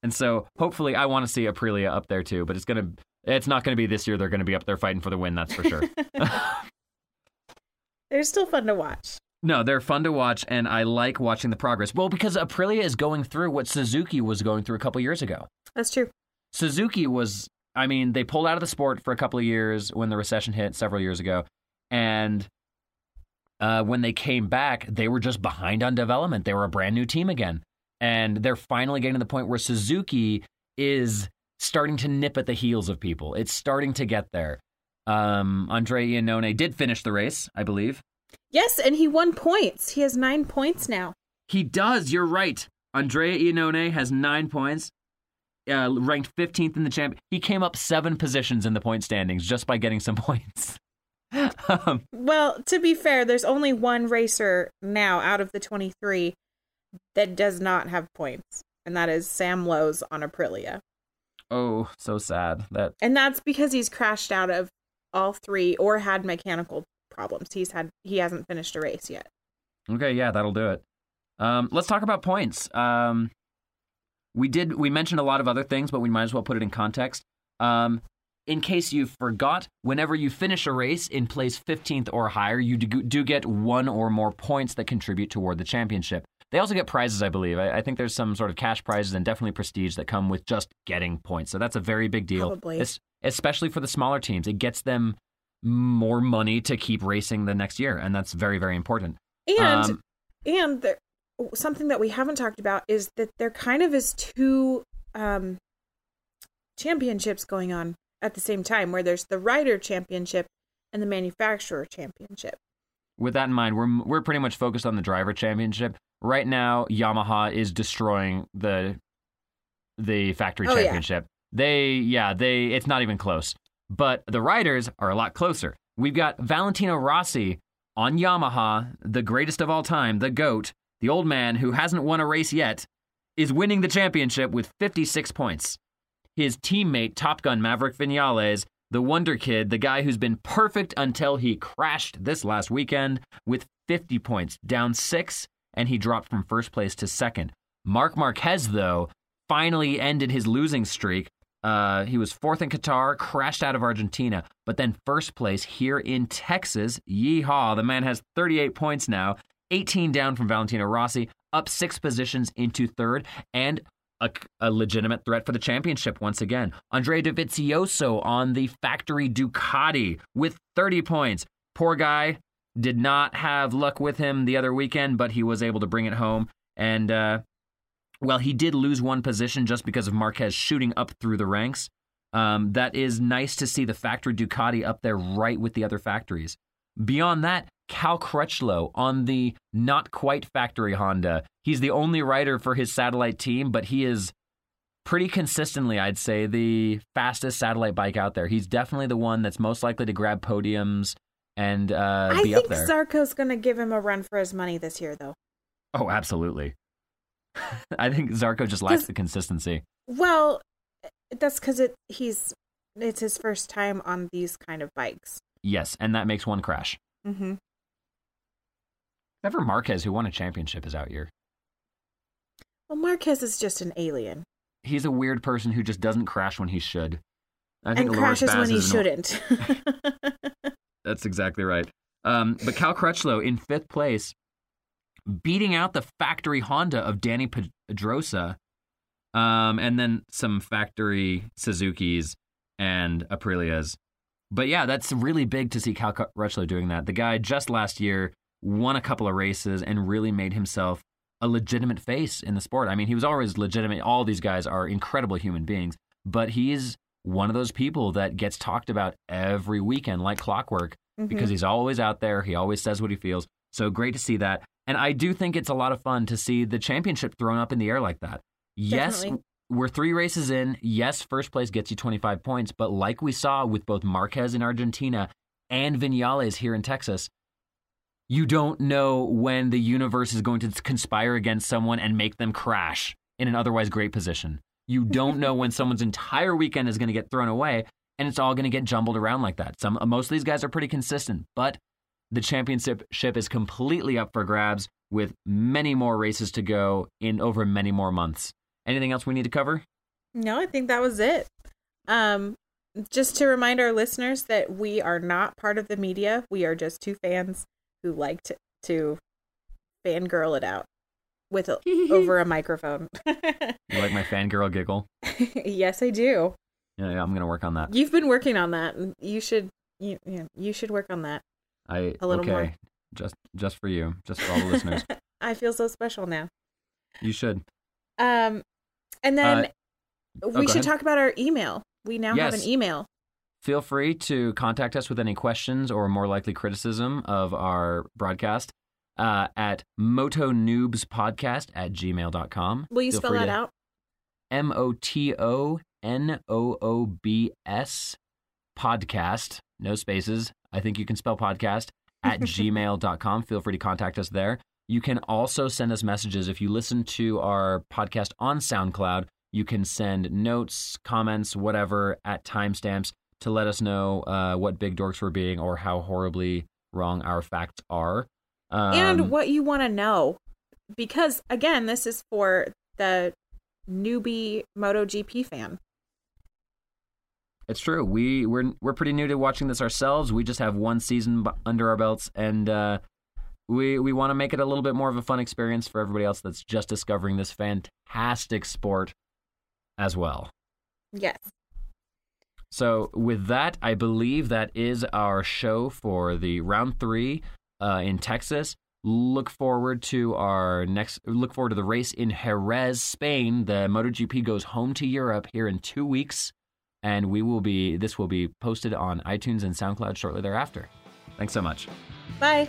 [0.03, 2.45] and so hopefully, I want to see Aprilia up there too.
[2.45, 2.91] But it's gonna,
[3.25, 4.17] it's not gonna be this year.
[4.17, 5.35] They're gonna be up there fighting for the win.
[5.35, 5.83] That's for sure.
[8.11, 9.19] They're still fun to watch.
[9.43, 11.95] No, they're fun to watch, and I like watching the progress.
[11.95, 15.47] Well, because Aprilia is going through what Suzuki was going through a couple years ago.
[15.75, 16.11] That's true.
[16.53, 19.91] Suzuki was, I mean, they pulled out of the sport for a couple of years
[19.91, 21.45] when the recession hit several years ago.
[21.91, 22.47] And
[23.61, 26.45] uh, when they came back, they were just behind on development.
[26.45, 27.63] They were a brand new team again.
[28.01, 30.45] And they're finally getting to the point where Suzuki
[30.77, 31.29] is
[31.59, 33.35] starting to nip at the heels of people.
[33.35, 34.61] It's starting to get there.
[35.07, 38.01] Um, Andre Iannone did finish the race, I believe.
[38.51, 39.91] Yes, and he won points.
[39.91, 41.13] He has nine points now.
[41.49, 42.13] He does.
[42.13, 42.67] You're right.
[42.95, 44.91] Andrea Iannone has nine points,
[45.71, 47.19] uh, ranked 15th in the champ.
[47.31, 50.77] He came up seven positions in the point standings just by getting some points.
[51.69, 56.35] um, Well, to be fair, there's only one racer now out of the 23
[57.15, 60.81] that does not have points, and that is Sam Lowes on Aprilia.
[61.53, 62.95] oh, so sad that.
[63.01, 64.69] And that's because he's crashed out of
[65.13, 66.83] all three or had mechanical
[67.21, 67.49] problems.
[67.53, 69.29] He's had he hasn't finished a race yet.
[69.91, 70.83] Okay, yeah, that'll do it.
[71.39, 72.69] Um, let's talk about points.
[72.75, 73.31] Um,
[74.35, 76.57] we did we mentioned a lot of other things, but we might as well put
[76.57, 77.23] it in context.
[77.59, 78.01] Um,
[78.47, 82.77] in case you forgot, whenever you finish a race in place 15th or higher, you
[82.79, 86.25] do, do get one or more points that contribute toward the championship.
[86.51, 87.59] They also get prizes, I believe.
[87.59, 90.47] I, I think there's some sort of cash prizes and definitely prestige that come with
[90.47, 91.53] just getting points.
[91.53, 92.49] So that's a very big deal.
[92.49, 92.83] Probably.
[93.23, 94.49] Especially for the smaller teams.
[94.49, 95.17] It gets them
[95.63, 99.17] more money to keep racing the next year, and that's very, very important.
[99.47, 100.01] And Um,
[100.47, 100.99] and there,
[101.55, 104.83] something that we haven't talked about is that there kind of is two
[105.15, 105.59] um,
[106.79, 110.47] championships going on at the same time, where there's the rider championship
[110.93, 112.57] and the manufacturer championship.
[113.19, 116.87] with that in mind, we're we're pretty much focused on the driver championship right now.
[116.91, 118.97] Yamaha is destroying the
[119.99, 120.85] the factory Oh, yeah.
[120.85, 121.27] championship.
[121.53, 123.55] They yeah they it's not even close.
[123.91, 125.77] But the riders are a lot closer.
[125.97, 127.59] We've got Valentino Rossi
[127.97, 132.21] on Yamaha, the greatest of all time, the goat, the old man who hasn't won
[132.21, 132.87] a race yet,
[133.37, 135.77] is winning the championship with 56 points.
[136.37, 141.37] His teammate, Top Gun Maverick Vinales, the Wonder Kid, the guy who's been perfect until
[141.37, 146.73] he crashed this last weekend with 50 points, down six, and he dropped from first
[146.73, 147.53] place to second.
[147.85, 149.09] Marc Marquez, though,
[149.49, 151.29] finally ended his losing streak.
[151.63, 155.99] Uh, he was fourth in Qatar, crashed out of Argentina, but then first place here
[155.99, 157.01] in Texas.
[157.09, 157.77] Yeehaw!
[157.77, 159.37] The man has 38 points now,
[159.71, 163.81] 18 down from Valentino Rossi, up six positions into third, and
[164.21, 164.31] a,
[164.61, 166.73] a legitimate threat for the championship once again.
[166.93, 171.47] Andre Dovizioso on the factory Ducati with 30 points.
[171.75, 172.39] Poor guy
[172.79, 176.07] did not have luck with him the other weekend, but he was able to bring
[176.07, 176.49] it home.
[176.77, 177.41] And, uh,
[178.21, 181.89] well, he did lose one position just because of Marquez shooting up through the ranks.
[182.33, 185.99] Um, that is nice to see the factory Ducati up there right with the other
[185.99, 186.57] factories.
[187.03, 191.45] Beyond that, Cal Crutchlow on the not quite factory Honda.
[191.65, 194.33] He's the only rider for his satellite team, but he is
[195.05, 198.47] pretty consistently, I'd say, the fastest satellite bike out there.
[198.47, 201.17] He's definitely the one that's most likely to grab podiums
[201.57, 202.87] and uh, I be up think there.
[202.87, 205.35] Zarco's going to give him a run for his money this year, though.
[205.95, 206.75] oh, absolutely.
[207.99, 209.83] I think Zarco just lacks the consistency.
[210.07, 210.61] Well,
[211.39, 212.55] that's because it he's
[212.97, 215.41] it's his first time on these kind of bikes.
[215.63, 216.99] Yes, and that makes one crash.
[217.27, 217.55] Mm-hmm.
[219.43, 221.29] Never Marquez, who won a championship, is out here.
[222.89, 224.45] Well, Marquez is just an alien
[224.83, 227.21] He's a weird person who just doesn't crash when he should.
[227.85, 229.43] I think and crashes when he shouldn't.
[231.05, 231.89] That's exactly right.
[232.25, 234.33] Um, but Cal Crutchlow in fifth place,
[235.43, 237.51] beating out the factory Honda of Dani
[237.89, 238.57] Pedrosa,
[239.35, 242.35] um, and then some factory Suzuki's
[242.79, 243.97] and Aprilias.
[244.51, 247.07] But yeah, that's really big to see Cal Crutchlow doing that.
[247.07, 251.03] The guy just last year won a couple of races and really made himself
[251.41, 252.89] a legitimate face in the sport.
[252.89, 254.01] I mean, he was always legitimate.
[254.01, 255.97] All these guys are incredible human beings,
[256.27, 261.29] but he's one of those people that gets talked about every weekend like clockwork Mhm.
[261.29, 262.43] because he's always out there.
[262.43, 263.47] He always says what he feels.
[263.73, 264.63] So great to see that.
[264.91, 267.71] And I do think it's a lot of fun to see the championship thrown up
[267.71, 268.41] in the air like that.
[268.75, 269.25] Yes,
[269.69, 270.79] we're three races in.
[270.83, 272.73] Yes, first place gets you 25 points.
[272.73, 275.29] But like we saw with both Marquez in Argentina
[275.71, 277.29] and Vinales here in Texas,
[278.29, 282.53] you don't know when the universe is going to conspire against someone and make them
[282.53, 284.59] crash in an otherwise great position.
[284.89, 287.85] You don't know when someone's entire weekend is going to get thrown away
[288.19, 289.79] and it's all going to get jumbled around like that.
[289.79, 291.79] Some most of these guys are pretty consistent, but
[292.31, 297.41] the championship ship is completely up for grabs with many more races to go in
[297.41, 298.53] over many more months.
[298.87, 299.83] Anything else we need to cover?
[300.35, 301.47] No, I think that was it.
[302.07, 302.55] Um,
[303.11, 306.45] just to remind our listeners that we are not part of the media.
[306.51, 307.65] We are just two fans
[308.03, 309.19] who like to, to
[310.07, 310.85] fangirl it out
[311.51, 311.79] with a,
[312.11, 313.09] over a microphone.
[313.93, 315.07] You like my fangirl giggle?
[315.65, 316.55] yes, I do.
[316.97, 317.93] Yeah, yeah I'm going to work on that.
[317.93, 318.95] You've been working on that.
[319.19, 319.69] You should
[319.99, 321.43] you you, you should work on that.
[321.91, 322.51] I A little okay.
[322.51, 322.75] more.
[323.15, 325.05] Just just for you, just for all the listeners.
[325.41, 326.49] I feel so special now.
[327.21, 327.63] You should.
[328.19, 328.63] Um,
[329.23, 329.69] and then
[330.43, 330.83] oh, we go should ahead.
[330.85, 331.83] talk about our email.
[332.05, 333.07] We now have an email.
[333.63, 338.71] Feel free to contact us with any questions or more likely criticism of our broadcast
[339.19, 342.87] uh, at motonoobspodcast at gmail.com.
[342.91, 343.71] Will you Feel spell that to- out?
[344.51, 348.17] M O T O N O O B S
[348.79, 350.53] podcast, no spaces.
[350.73, 351.89] I think you can spell podcast
[352.23, 353.43] at gmail.com.
[353.43, 354.59] Feel free to contact us there.
[354.89, 356.49] You can also send us messages.
[356.49, 362.45] If you listen to our podcast on SoundCloud, you can send notes, comments, whatever at
[362.45, 367.23] timestamps to let us know uh, what big dorks we're being or how horribly wrong
[367.23, 368.27] our facts are.
[368.71, 370.37] Um, and what you want to know.
[370.97, 373.33] Because again, this is for the
[373.89, 375.79] newbie MotoGP fan.
[377.71, 378.05] It's true.
[378.05, 380.33] We we're we're pretty new to watching this ourselves.
[380.33, 382.99] We just have one season under our belts, and uh,
[383.69, 386.01] we we want to make it a little bit more of a fun experience for
[386.01, 389.13] everybody else that's just discovering this fantastic sport
[389.99, 390.51] as well.
[391.13, 391.39] Yes.
[392.73, 397.41] So with that, I believe that is our show for the round three
[397.81, 398.75] uh, in Texas.
[399.05, 401.21] Look forward to our next.
[401.25, 403.67] Look forward to the race in Jerez, Spain.
[403.67, 406.53] The MotoGP goes home to Europe here in two weeks,
[407.03, 407.97] and we will be.
[407.97, 410.89] This will be posted on iTunes and SoundCloud shortly thereafter.
[411.39, 411.89] Thanks so much.
[412.39, 412.69] Bye.